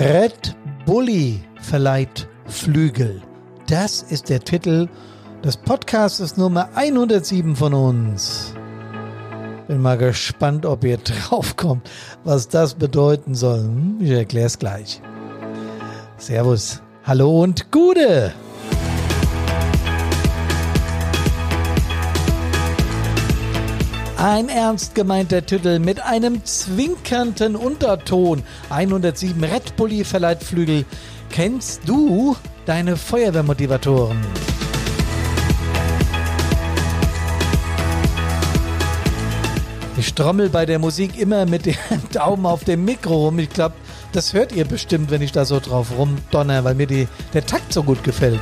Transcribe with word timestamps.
Red 0.00 0.54
Bulli 0.86 1.40
verleiht 1.60 2.28
Flügel. 2.46 3.20
Das 3.66 4.00
ist 4.00 4.28
der 4.28 4.38
Titel 4.38 4.88
des 5.42 5.56
Podcasts 5.56 6.36
Nummer 6.36 6.68
107 6.76 7.56
von 7.56 7.74
uns. 7.74 8.54
Bin 9.66 9.82
mal 9.82 9.98
gespannt, 9.98 10.66
ob 10.66 10.84
ihr 10.84 10.98
draufkommt, 11.28 11.90
was 12.22 12.46
das 12.46 12.74
bedeuten 12.74 13.34
soll. 13.34 13.58
Hm, 13.58 13.98
ich 14.00 14.10
erkläre 14.10 14.46
es 14.46 14.60
gleich. 14.60 15.02
Servus, 16.16 16.80
hallo 17.02 17.42
und 17.42 17.72
Gude! 17.72 18.32
Ein 24.18 24.48
ernst 24.48 24.96
gemeinter 24.96 25.46
Titel 25.46 25.78
mit 25.78 26.00
einem 26.00 26.44
zwinkernden 26.44 27.54
Unterton. 27.54 28.42
107 28.68 29.44
Red 29.44 29.76
Bulli 29.76 30.02
verleiht 30.02 30.42
Flügel. 30.42 30.84
Kennst 31.30 31.82
du 31.86 32.34
deine 32.66 32.96
Feuerwehrmotivatoren? 32.96 34.18
Ich 39.96 40.12
trommel 40.14 40.48
bei 40.48 40.66
der 40.66 40.80
Musik 40.80 41.16
immer 41.16 41.46
mit 41.46 41.66
dem 41.66 41.76
Daumen 42.12 42.44
auf 42.44 42.64
dem 42.64 42.84
Mikro 42.84 43.26
rum. 43.26 43.38
Ich 43.38 43.50
glaube, 43.50 43.76
das 44.10 44.32
hört 44.32 44.50
ihr 44.50 44.64
bestimmt, 44.64 45.12
wenn 45.12 45.22
ich 45.22 45.30
da 45.30 45.44
so 45.44 45.60
drauf 45.60 45.96
rumdonner, 45.96 46.64
weil 46.64 46.74
mir 46.74 46.88
die, 46.88 47.06
der 47.34 47.46
Takt 47.46 47.72
so 47.72 47.84
gut 47.84 48.02
gefällt. 48.02 48.40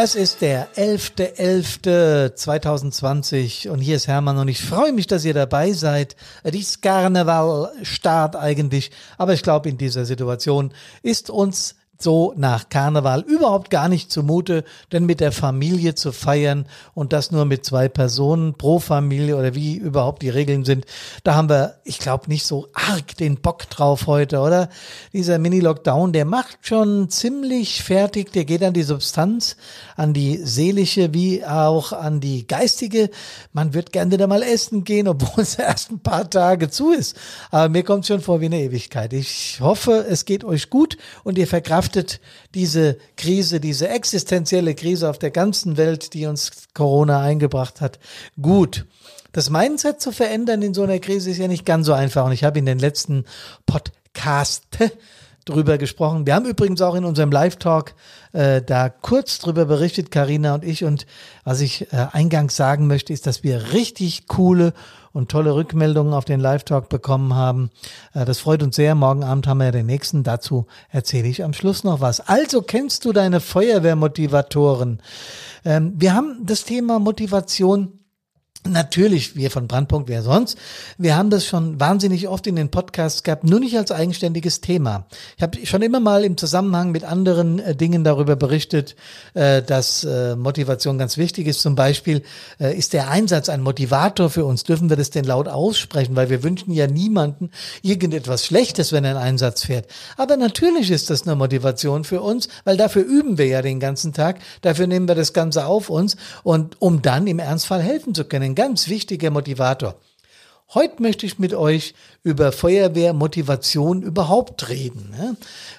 Es 0.00 0.14
ist 0.14 0.42
der 0.42 0.72
11.11.2020 0.76 3.68
und 3.68 3.80
hier 3.80 3.96
ist 3.96 4.06
Hermann 4.06 4.38
und 4.38 4.46
ich 4.46 4.62
freue 4.62 4.92
mich, 4.92 5.08
dass 5.08 5.24
ihr 5.24 5.34
dabei 5.34 5.72
seid. 5.72 6.14
Dies 6.44 6.80
Karneval 6.80 7.72
start 7.82 8.36
eigentlich, 8.36 8.92
aber 9.16 9.32
ich 9.32 9.42
glaube, 9.42 9.68
in 9.68 9.76
dieser 9.76 10.04
Situation 10.04 10.72
ist 11.02 11.30
uns 11.30 11.74
so 12.00 12.32
nach 12.36 12.68
Karneval 12.68 13.22
überhaupt 13.22 13.70
gar 13.70 13.88
nicht 13.88 14.12
zumute, 14.12 14.64
denn 14.92 15.04
mit 15.04 15.18
der 15.18 15.32
Familie 15.32 15.96
zu 15.96 16.12
feiern 16.12 16.66
und 16.94 17.12
das 17.12 17.32
nur 17.32 17.44
mit 17.44 17.64
zwei 17.64 17.88
Personen 17.88 18.54
pro 18.54 18.78
Familie 18.78 19.36
oder 19.36 19.56
wie 19.56 19.74
überhaupt 19.74 20.22
die 20.22 20.28
Regeln 20.28 20.64
sind, 20.64 20.86
da 21.24 21.34
haben 21.34 21.48
wir, 21.48 21.74
ich 21.82 21.98
glaube, 21.98 22.28
nicht 22.28 22.46
so 22.46 22.68
arg 22.72 23.16
den 23.16 23.40
Bock 23.40 23.68
drauf 23.68 24.06
heute, 24.06 24.38
oder? 24.38 24.68
Dieser 25.12 25.40
Mini-Lockdown, 25.40 26.12
der 26.12 26.24
macht 26.24 26.58
schon 26.62 27.10
ziemlich 27.10 27.82
fertig, 27.82 28.32
der 28.32 28.44
geht 28.44 28.62
an 28.62 28.74
die 28.74 28.84
Substanz, 28.84 29.56
an 29.96 30.14
die 30.14 30.36
seelische 30.36 31.12
wie 31.14 31.44
auch 31.44 31.92
an 31.92 32.20
die 32.20 32.46
geistige. 32.46 33.10
Man 33.52 33.74
wird 33.74 33.92
gerne 33.92 34.16
da 34.16 34.28
mal 34.28 34.44
essen 34.44 34.84
gehen, 34.84 35.08
obwohl 35.08 35.42
es 35.42 35.54
erst 35.58 35.90
ein 35.90 35.98
paar 35.98 36.30
Tage 36.30 36.70
zu 36.70 36.92
ist. 36.92 37.16
Aber 37.50 37.68
mir 37.68 37.82
kommt 37.82 38.06
schon 38.06 38.20
vor 38.20 38.40
wie 38.40 38.46
eine 38.46 38.60
Ewigkeit. 38.60 39.12
Ich 39.12 39.58
hoffe, 39.60 40.06
es 40.08 40.24
geht 40.24 40.44
euch 40.44 40.70
gut 40.70 40.96
und 41.24 41.38
ihr 41.38 41.48
verkraftet 41.48 41.87
verkraftet 41.88 42.20
diese 42.54 42.98
Krise, 43.16 43.60
diese 43.60 43.88
existenzielle 43.88 44.74
Krise 44.74 45.08
auf 45.08 45.18
der 45.18 45.30
ganzen 45.30 45.76
Welt, 45.76 46.14
die 46.14 46.26
uns 46.26 46.50
Corona 46.74 47.20
eingebracht 47.20 47.80
hat, 47.80 47.98
gut. 48.40 48.86
Das 49.32 49.50
Mindset 49.50 50.00
zu 50.00 50.10
verändern 50.10 50.62
in 50.62 50.74
so 50.74 50.82
einer 50.82 50.98
Krise 50.98 51.30
ist 51.30 51.38
ja 51.38 51.48
nicht 51.48 51.66
ganz 51.66 51.86
so 51.86 51.92
einfach. 51.92 52.24
Und 52.24 52.32
ich 52.32 52.44
habe 52.44 52.58
in 52.58 52.66
den 52.66 52.78
letzten 52.78 53.24
Podcast 53.66 54.64
drüber 55.44 55.78
gesprochen. 55.78 56.26
Wir 56.26 56.34
haben 56.34 56.46
übrigens 56.46 56.80
auch 56.80 56.94
in 56.94 57.04
unserem 57.04 57.30
Live-Talk 57.30 57.94
äh, 58.32 58.62
da 58.62 58.88
kurz 58.88 59.38
drüber 59.38 59.66
berichtet, 59.66 60.10
Karina 60.10 60.54
und 60.54 60.64
ich. 60.64 60.84
Und 60.84 61.06
was 61.44 61.60
ich 61.60 61.92
äh, 61.92 62.06
eingangs 62.12 62.56
sagen 62.56 62.86
möchte, 62.86 63.12
ist, 63.12 63.26
dass 63.26 63.42
wir 63.42 63.72
richtig 63.72 64.26
coole 64.28 64.72
und 65.18 65.32
tolle 65.32 65.56
Rückmeldungen 65.56 66.14
auf 66.14 66.24
den 66.24 66.38
Live-Talk 66.38 66.88
bekommen 66.88 67.34
haben. 67.34 67.70
Äh, 68.14 68.24
das 68.24 68.38
freut 68.38 68.62
uns 68.62 68.76
sehr. 68.76 68.94
Morgen 68.94 69.24
Abend 69.24 69.48
haben 69.48 69.58
wir 69.58 69.72
den 69.72 69.86
nächsten. 69.86 70.22
Dazu 70.22 70.68
erzähle 70.90 71.26
ich 71.26 71.42
am 71.42 71.52
Schluss 71.52 71.82
noch 71.82 72.00
was. 72.00 72.20
Also 72.20 72.62
kennst 72.62 73.04
du 73.04 73.12
deine 73.12 73.40
Feuerwehrmotivatoren? 73.40 75.00
Ähm, 75.64 75.92
wir 75.96 76.14
haben 76.14 76.46
das 76.46 76.62
Thema 76.62 77.00
Motivation 77.00 77.97
Natürlich, 78.68 79.34
wir 79.36 79.50
von 79.50 79.66
Brandpunkt, 79.66 80.08
wer 80.08 80.22
sonst. 80.22 80.58
Wir 80.98 81.16
haben 81.16 81.30
das 81.30 81.46
schon 81.46 81.80
wahnsinnig 81.80 82.28
oft 82.28 82.46
in 82.46 82.56
den 82.56 82.70
Podcasts 82.70 83.22
gehabt, 83.22 83.44
nur 83.44 83.60
nicht 83.60 83.76
als 83.76 83.90
eigenständiges 83.90 84.60
Thema. 84.60 85.06
Ich 85.36 85.42
habe 85.42 85.64
schon 85.66 85.82
immer 85.82 86.00
mal 86.00 86.24
im 86.24 86.36
Zusammenhang 86.36 86.90
mit 86.90 87.04
anderen 87.04 87.58
äh, 87.58 87.74
Dingen 87.74 88.04
darüber 88.04 88.36
berichtet, 88.36 88.96
äh, 89.34 89.62
dass 89.62 90.04
äh, 90.04 90.36
Motivation 90.36 90.98
ganz 90.98 91.16
wichtig 91.16 91.46
ist. 91.46 91.60
Zum 91.60 91.74
Beispiel 91.74 92.22
äh, 92.60 92.76
ist 92.76 92.92
der 92.92 93.08
Einsatz 93.10 93.48
ein 93.48 93.62
Motivator 93.62 94.28
für 94.28 94.44
uns. 94.44 94.64
Dürfen 94.64 94.90
wir 94.90 94.96
das 94.96 95.10
denn 95.10 95.24
laut 95.24 95.48
aussprechen? 95.48 96.14
Weil 96.14 96.30
wir 96.30 96.42
wünschen 96.42 96.72
ja 96.72 96.86
niemanden 96.86 97.50
irgendetwas 97.82 98.44
Schlechtes, 98.44 98.92
wenn 98.92 99.04
er 99.04 99.10
einen 99.10 99.28
Einsatz 99.28 99.64
fährt. 99.64 99.86
Aber 100.16 100.36
natürlich 100.36 100.90
ist 100.90 101.10
das 101.10 101.26
eine 101.26 101.36
Motivation 101.36 102.04
für 102.04 102.20
uns, 102.20 102.48
weil 102.64 102.76
dafür 102.76 103.02
üben 103.02 103.38
wir 103.38 103.46
ja 103.46 103.62
den 103.62 103.80
ganzen 103.80 104.12
Tag. 104.12 104.40
Dafür 104.60 104.86
nehmen 104.86 105.08
wir 105.08 105.14
das 105.14 105.32
Ganze 105.32 105.66
auf 105.66 105.90
uns 105.90 106.16
und 106.42 106.80
um 106.80 107.02
dann 107.02 107.26
im 107.26 107.38
Ernstfall 107.38 107.82
helfen 107.82 108.14
zu 108.14 108.24
können 108.24 108.54
ganz 108.58 108.88
wichtiger 108.88 109.30
Motivator. 109.30 109.94
Heute 110.74 111.00
möchte 111.00 111.24
ich 111.24 111.38
mit 111.38 111.54
euch 111.54 111.94
über 112.24 112.50
Feuerwehrmotivation 112.50 114.02
überhaupt 114.02 114.68
reden. 114.68 115.14
Ne? 115.16 115.36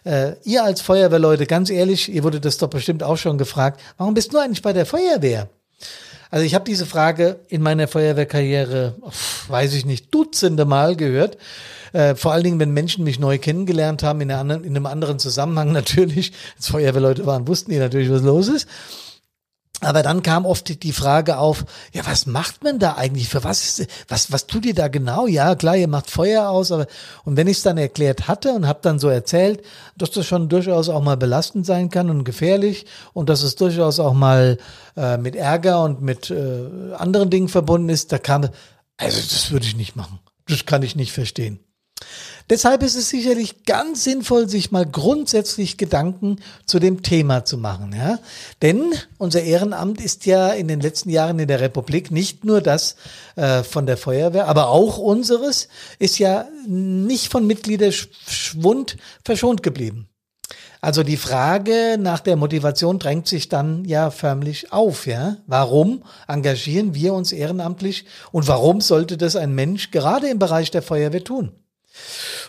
Äh, 0.09 0.49
ihr 0.49 0.63
als 0.63 0.79
Feuerwehrleute, 0.79 1.45
ganz 1.45 1.69
ehrlich, 1.69 2.07
ihr 2.07 2.23
wurdet 2.23 2.45
das 2.45 2.57
doch 2.57 2.69
bestimmt 2.69 3.03
auch 3.03 3.17
schon 3.17 3.37
gefragt, 3.37 3.81
warum 3.97 4.13
bist 4.13 4.33
du 4.33 4.37
eigentlich 4.37 4.61
bei 4.61 4.71
der 4.71 4.85
Feuerwehr? 4.85 5.49
Also 6.31 6.45
ich 6.45 6.55
habe 6.55 6.63
diese 6.63 6.85
Frage 6.85 7.41
in 7.49 7.61
meiner 7.61 7.89
Feuerwehrkarriere, 7.89 8.95
weiß 9.49 9.73
ich 9.73 9.85
nicht, 9.85 10.13
dutzende 10.15 10.63
Mal 10.63 10.95
gehört. 10.95 11.37
Äh, 11.91 12.15
vor 12.15 12.31
allen 12.31 12.45
Dingen, 12.45 12.59
wenn 12.59 12.71
Menschen 12.71 13.03
mich 13.03 13.19
neu 13.19 13.39
kennengelernt 13.39 14.03
haben, 14.03 14.21
in, 14.21 14.31
einer, 14.31 14.55
in 14.55 14.67
einem 14.67 14.85
anderen 14.85 15.19
Zusammenhang 15.19 15.71
natürlich. 15.73 16.31
Als 16.55 16.69
Feuerwehrleute 16.69 17.25
waren, 17.25 17.45
wussten 17.45 17.71
die 17.71 17.77
natürlich, 17.77 18.09
was 18.09 18.21
los 18.21 18.47
ist. 18.47 18.69
Aber 19.81 20.03
dann 20.03 20.23
kam 20.23 20.45
oft 20.45 20.83
die 20.83 20.91
Frage 20.91 21.37
auf, 21.37 21.63
ja, 21.93 22.05
was 22.05 22.25
macht 22.25 22.63
man 22.63 22.79
da 22.79 22.95
eigentlich? 22.95 23.29
Für 23.29 23.45
was, 23.45 23.85
was, 24.09 24.31
was 24.31 24.45
tut 24.45 24.65
ihr 24.65 24.73
da 24.73 24.89
genau? 24.89 25.25
Ja, 25.25 25.55
klar, 25.55 25.77
ihr 25.77 25.87
macht 25.87 26.11
Feuer 26.11 26.49
aus, 26.49 26.71
aber, 26.71 26.85
und 27.23 27.37
wenn 27.37 27.47
ich 27.47 27.57
es 27.57 27.63
dann 27.63 27.77
erklärt 27.77 28.27
hatte 28.27 28.51
und 28.51 28.67
habe 28.67 28.79
dann 28.81 28.99
so 28.99 29.07
erzählt, 29.07 29.63
dass 29.97 30.11
das 30.11 30.25
schon 30.25 30.49
durchaus 30.49 30.89
auch 30.89 31.01
mal 31.01 31.15
belastend 31.15 31.65
sein 31.65 31.89
kann 31.89 32.09
und 32.09 32.25
gefährlich 32.25 32.85
und 33.13 33.29
dass 33.29 33.41
es 33.41 33.55
durchaus 33.55 33.99
auch 33.99 34.13
mal 34.13 34.57
äh, 34.97 35.17
mit 35.17 35.35
Ärger 35.35 35.83
und 35.83 36.01
mit 36.01 36.29
äh, 36.29 36.93
anderen 36.97 37.29
Dingen 37.29 37.47
verbunden 37.47 37.87
ist, 37.87 38.11
da 38.11 38.17
kam, 38.17 38.49
also 38.97 39.17
das 39.17 39.51
würde 39.51 39.65
ich 39.65 39.77
nicht 39.77 39.95
machen. 39.95 40.19
Das 40.47 40.65
kann 40.65 40.83
ich 40.83 40.95
nicht 40.97 41.13
verstehen. 41.13 41.59
Deshalb 42.49 42.81
ist 42.81 42.95
es 42.95 43.09
sicherlich 43.09 43.65
ganz 43.65 44.03
sinnvoll, 44.03 44.49
sich 44.49 44.71
mal 44.71 44.85
grundsätzlich 44.85 45.77
Gedanken 45.77 46.37
zu 46.65 46.79
dem 46.79 47.03
Thema 47.03 47.45
zu 47.45 47.59
machen. 47.59 47.93
Ja? 47.95 48.17
Denn 48.63 48.91
unser 49.19 49.43
Ehrenamt 49.43 50.01
ist 50.01 50.25
ja 50.25 50.49
in 50.49 50.67
den 50.67 50.79
letzten 50.79 51.11
Jahren 51.11 51.37
in 51.37 51.47
der 51.47 51.59
Republik 51.59 52.09
nicht 52.09 52.45
nur 52.45 52.61
das 52.61 52.95
äh, 53.35 53.61
von 53.61 53.85
der 53.85 53.97
Feuerwehr, 53.97 54.47
aber 54.47 54.69
auch 54.69 54.97
unseres 54.97 55.67
ist 55.99 56.17
ja 56.17 56.47
nicht 56.65 57.31
von 57.31 57.45
Mitgliederschwund 57.45 58.97
verschont 59.23 59.61
geblieben. 59.61 60.09
Also 60.81 61.03
die 61.03 61.17
Frage 61.17 61.97
nach 61.99 62.21
der 62.21 62.37
Motivation 62.37 62.99
drängt 62.99 63.27
sich 63.27 63.49
dann 63.49 63.83
ja 63.83 64.11
förmlich 64.11 64.71
auf, 64.71 65.07
ja? 65.07 65.35
Warum 65.45 66.03
engagieren 66.27 66.95
wir 66.95 67.13
uns 67.13 67.33
ehrenamtlich 67.33 68.05
und 68.31 68.47
warum 68.47 68.79
sollte 68.79 69.17
das 69.17 69.35
ein 69.35 69.53
Mensch 69.53 69.91
gerade 69.91 70.29
im 70.29 70.39
Bereich 70.39 70.71
der 70.71 70.81
Feuerwehr 70.81 71.23
tun? 71.23 71.51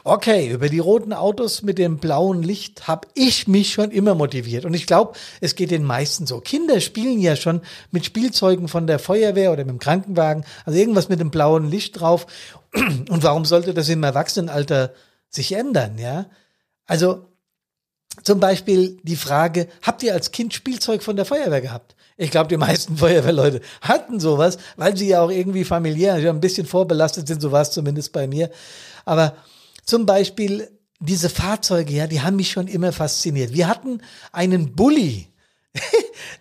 Okay, 0.05 0.51
über 0.51 0.69
die 0.69 0.79
roten 0.79 1.13
Autos 1.13 1.63
mit 1.63 1.79
dem 1.79 1.99
blauen 1.99 2.43
Licht 2.43 2.89
habe 2.89 3.09
ich 3.15 3.49
mich 3.49 3.73
schon 3.73 3.91
immer 3.91 4.15
motiviert. 4.15 4.65
Und 4.65 4.75
ich 4.75 4.87
glaube, 4.87 5.13
es 5.41 5.55
geht 5.55 5.71
den 5.71 5.85
meisten 5.85 6.27
so. 6.27 6.41
Kinder 6.41 6.81
spielen 6.81 7.21
ja 7.21 7.37
schon 7.37 7.61
mit 7.91 8.05
Spielzeugen 8.05 8.69
von 8.69 8.87
der 8.87 8.99
Feuerwehr 8.99 9.53
oder 9.53 9.65
mit 9.65 9.75
dem 9.75 9.79
Krankenwagen, 9.79 10.45
also 10.65 10.79
irgendwas 10.79 11.09
mit 11.09 11.21
dem 11.21 11.31
blauen 11.31 11.71
Licht 11.71 12.01
drauf. 12.01 12.27
Und 12.75 13.23
warum 13.23 13.45
sollte 13.45 13.75
das 13.75 13.89
im 13.89 14.03
Erwachsenenalter 14.03 14.95
sich 15.29 15.53
ändern, 15.53 15.99
ja? 15.99 16.27
Also 16.87 17.27
zum 18.25 18.41
Beispiel 18.41 18.99
die 19.03 19.17
Frage, 19.17 19.69
habt 19.83 20.03
ihr 20.03 20.13
als 20.13 20.33
Kind 20.33 20.53
Spielzeug 20.53 21.03
von 21.03 21.17
der 21.17 21.25
Feuerwehr 21.25 21.61
gehabt? 21.61 21.95
Ich 22.17 22.31
glaube, 22.31 22.49
die 22.49 22.57
meisten 22.57 22.97
Feuerwehrleute 22.99 23.61
hatten 23.81 24.21
sowas, 24.21 24.59
weil 24.77 24.97
sie 24.97 25.09
ja 25.09 25.23
auch 25.23 25.31
irgendwie 25.31 25.65
familiär, 25.65 26.15
ein 26.15 26.41
bisschen 26.41 26.67
vorbelastet 26.67 27.29
sind, 27.29 27.41
so 27.41 27.53
war 27.53 27.63
es 27.63 27.71
zumindest 27.71 28.13
bei 28.13 28.27
mir. 28.27 28.51
Aber 29.05 29.37
zum 29.85 30.07
Beispiel 30.07 30.69
diese 31.01 31.31
Fahrzeuge, 31.31 31.93
ja, 31.95 32.07
die 32.07 32.21
haben 32.21 32.37
mich 32.37 32.51
schon 32.51 32.69
immer 32.69 32.93
fasziniert. 32.93 33.53
Wir 33.55 33.69
hatten 33.69 34.03
einen 34.33 34.75
Bulli. 34.75 35.29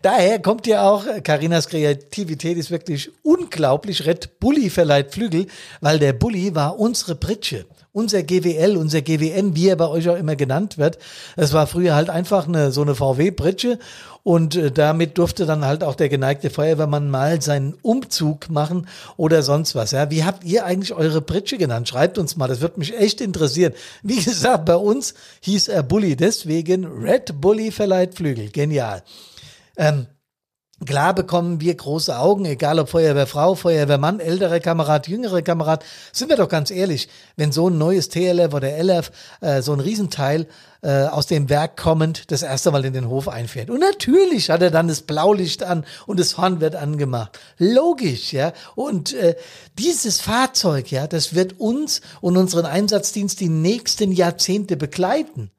Daher 0.01 0.39
kommt 0.39 0.67
ja 0.67 0.89
auch, 0.89 1.05
Karinas 1.23 1.67
Kreativität 1.67 2.57
ist 2.57 2.71
wirklich 2.71 3.09
unglaublich. 3.23 4.05
Red 4.05 4.39
Bulli 4.39 4.69
verleiht 4.69 5.13
Flügel, 5.13 5.47
weil 5.81 5.99
der 5.99 6.13
Bulli 6.13 6.55
war 6.55 6.79
unsere 6.79 7.15
Pritsche. 7.15 7.65
Unser 7.91 8.23
GWL, 8.23 8.77
unser 8.77 9.01
GWN, 9.01 9.55
wie 9.55 9.67
er 9.67 9.75
bei 9.75 9.87
euch 9.87 10.09
auch 10.09 10.15
immer 10.15 10.35
genannt 10.35 10.77
wird. 10.77 10.99
Es 11.35 11.53
war 11.53 11.67
früher 11.67 11.95
halt 11.95 12.09
einfach 12.09 12.47
eine, 12.47 12.71
so 12.71 12.81
eine 12.81 12.95
VW-Pritsche 12.95 13.79
und 14.23 14.55
äh, 14.55 14.71
damit 14.71 15.17
durfte 15.17 15.45
dann 15.45 15.65
halt 15.65 15.83
auch 15.83 15.95
der 15.95 16.09
geneigte 16.09 16.49
Feuerwehrmann 16.49 17.09
mal 17.09 17.41
seinen 17.41 17.73
Umzug 17.81 18.49
machen 18.49 18.87
oder 19.17 19.41
sonst 19.41 19.75
was. 19.75 19.91
Ja, 19.91 20.11
wie 20.11 20.23
habt 20.23 20.43
ihr 20.43 20.65
eigentlich 20.65 20.93
eure 20.93 21.21
Pritsche 21.21 21.57
genannt? 21.57 21.87
Schreibt 21.87 22.17
uns 22.17 22.35
mal, 22.35 22.47
das 22.47 22.61
wird 22.61 22.77
mich 22.77 22.97
echt 22.97 23.21
interessieren. 23.21 23.73
Wie 24.03 24.19
gesagt, 24.23 24.65
bei 24.65 24.75
uns 24.75 25.13
hieß 25.41 25.69
er 25.69 25.83
Bully, 25.83 26.15
deswegen 26.15 26.85
Red 26.85 27.41
Bully 27.41 27.71
verleiht 27.71 28.15
Flügel. 28.15 28.49
Genial. 28.49 29.03
Ähm, 29.77 30.07
Klar 30.85 31.13
bekommen 31.13 31.59
wir 31.59 31.75
große 31.75 32.17
Augen, 32.17 32.45
egal 32.45 32.79
ob 32.79 32.87
Feuerwehrfrau, 32.87 33.55
Feuerwehrmann, 33.55 34.21
ältere 34.21 34.61
Kamerad, 34.61 35.09
jüngere 35.09 35.41
Kamerad. 35.41 35.83
Sind 36.13 36.29
wir 36.29 36.37
doch 36.37 36.47
ganz 36.47 36.71
ehrlich, 36.71 37.09
wenn 37.35 37.51
so 37.51 37.69
ein 37.69 37.77
neues 37.77 38.07
TLF 38.07 38.53
oder 38.53 38.77
LF, 38.81 39.11
äh, 39.41 39.61
so 39.61 39.73
ein 39.73 39.81
Riesenteil 39.81 40.47
äh, 40.81 41.03
aus 41.03 41.27
dem 41.27 41.49
Werk 41.49 41.75
kommend, 41.75 42.31
das 42.31 42.43
erste 42.43 42.71
Mal 42.71 42.85
in 42.85 42.93
den 42.93 43.09
Hof 43.09 43.27
einfährt. 43.27 43.69
Und 43.69 43.81
natürlich 43.81 44.49
hat 44.49 44.61
er 44.61 44.71
dann 44.71 44.87
das 44.87 45.01
Blaulicht 45.01 45.63
an 45.63 45.85
und 46.05 46.17
das 46.17 46.37
Horn 46.37 46.61
wird 46.61 46.77
angemacht. 46.77 47.37
Logisch, 47.57 48.31
ja. 48.31 48.53
Und 48.75 49.13
äh, 49.13 49.35
dieses 49.77 50.21
Fahrzeug, 50.21 50.91
ja, 50.91 51.07
das 51.07 51.35
wird 51.35 51.59
uns 51.59 51.99
und 52.21 52.37
unseren 52.37 52.65
Einsatzdienst 52.65 53.41
die 53.41 53.49
nächsten 53.49 54.13
Jahrzehnte 54.13 54.77
begleiten. 54.77 55.51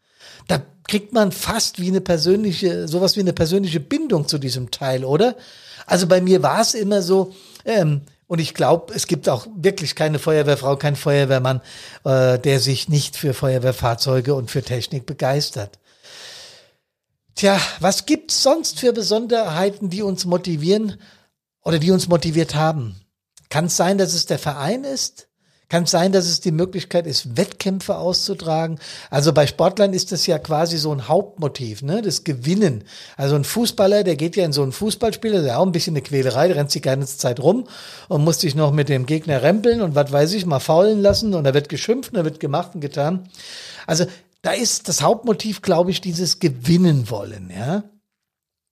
Da 0.50 0.61
kriegt 0.88 1.12
man 1.12 1.31
fast 1.31 1.81
wie 1.81 1.87
eine 1.87 2.00
persönliche, 2.00 2.88
sowas 2.88 3.14
wie 3.14 3.20
eine 3.20 3.32
persönliche 3.32 3.79
Bindung 3.79 4.26
zu 4.26 4.37
diesem 4.37 4.73
Teil, 4.73 5.05
oder? 5.05 5.37
Also 5.87 6.08
bei 6.08 6.20
mir 6.20 6.43
war 6.43 6.61
es 6.61 6.75
immer 6.75 7.02
so, 7.02 7.32
ähm, 7.64 8.00
und 8.26 8.41
ich 8.41 8.52
glaube, 8.52 8.93
es 8.93 9.06
gibt 9.06 9.29
auch 9.29 9.47
wirklich 9.55 9.94
keine 9.94 10.19
Feuerwehrfrau, 10.19 10.75
kein 10.75 10.97
Feuerwehrmann, 10.97 11.61
äh, 12.05 12.41
der 12.41 12.58
sich 12.58 12.88
nicht 12.88 13.17
für 13.17 13.32
Feuerwehrfahrzeuge 13.32 14.35
und 14.35 14.50
für 14.50 14.64
Technik 14.64 15.06
begeistert. 15.06 15.79
Tja, 17.37 17.61
was 17.79 18.06
gibt's 18.06 18.43
sonst 18.43 18.81
für 18.81 18.93
Besonderheiten, 18.93 19.88
die 19.88 20.02
uns 20.02 20.25
motivieren 20.25 21.00
oder 21.62 21.79
die 21.79 21.93
uns 21.93 22.08
motiviert 22.08 22.56
haben? 22.56 23.00
Kann 23.50 23.67
es 23.67 23.76
sein, 23.76 23.99
dass 23.99 24.14
es 24.14 24.26
der 24.26 24.41
Verein 24.41 24.82
ist? 24.82 25.29
Kann 25.71 25.85
es 25.85 25.93
sein, 25.93 26.11
dass 26.11 26.27
es 26.27 26.41
die 26.41 26.51
Möglichkeit 26.51 27.07
ist, 27.07 27.37
Wettkämpfe 27.37 27.97
auszutragen? 27.97 28.81
Also 29.09 29.33
bei 29.33 29.47
Sportlern 29.47 29.93
ist 29.93 30.11
das 30.11 30.27
ja 30.27 30.41
quasi 30.41 30.77
so 30.79 30.91
ein 30.93 31.07
Hauptmotiv, 31.07 31.83
ne? 31.83 32.03
Das 32.03 32.25
Gewinnen. 32.25 32.83
Also 33.17 33.37
ein 33.37 33.45
Fußballer, 33.45 34.03
der 34.03 34.17
geht 34.17 34.35
ja 34.35 34.45
in 34.45 34.53
so 34.53 34.65
ein 34.65 34.73
Fußballspiel, 34.73 35.31
das 35.31 35.43
ist 35.43 35.47
ja 35.47 35.59
auch 35.59 35.67
ein 35.67 35.71
bisschen 35.71 35.95
eine 35.95 36.03
Quälerei, 36.03 36.49
der 36.49 36.57
rennt 36.57 36.75
die 36.75 36.81
ganze 36.81 37.19
Zeit 37.19 37.39
rum 37.39 37.69
und 38.09 38.25
muss 38.25 38.41
sich 38.41 38.57
noch 38.57 38.73
mit 38.73 38.89
dem 38.89 39.07
Gegner 39.07 39.43
rempeln 39.43 39.81
und 39.81 39.95
was 39.95 40.11
weiß 40.11 40.33
ich, 40.33 40.45
mal 40.45 40.59
faulen 40.59 41.01
lassen 41.01 41.35
und 41.35 41.45
da 41.45 41.55
wird 41.55 41.69
geschimpft 41.69 42.11
und 42.11 42.19
da 42.19 42.25
wird 42.25 42.41
gemacht 42.41 42.73
und 42.75 42.81
getan. 42.81 43.29
Also 43.87 44.07
da 44.43 44.51
ist 44.51 44.89
das 44.89 45.03
Hauptmotiv, 45.03 45.63
glaube 45.63 45.93
ich, 45.93 46.01
dieses 46.01 46.41
Gewinnen 46.41 47.11
wollen, 47.11 47.49
ja? 47.57 47.85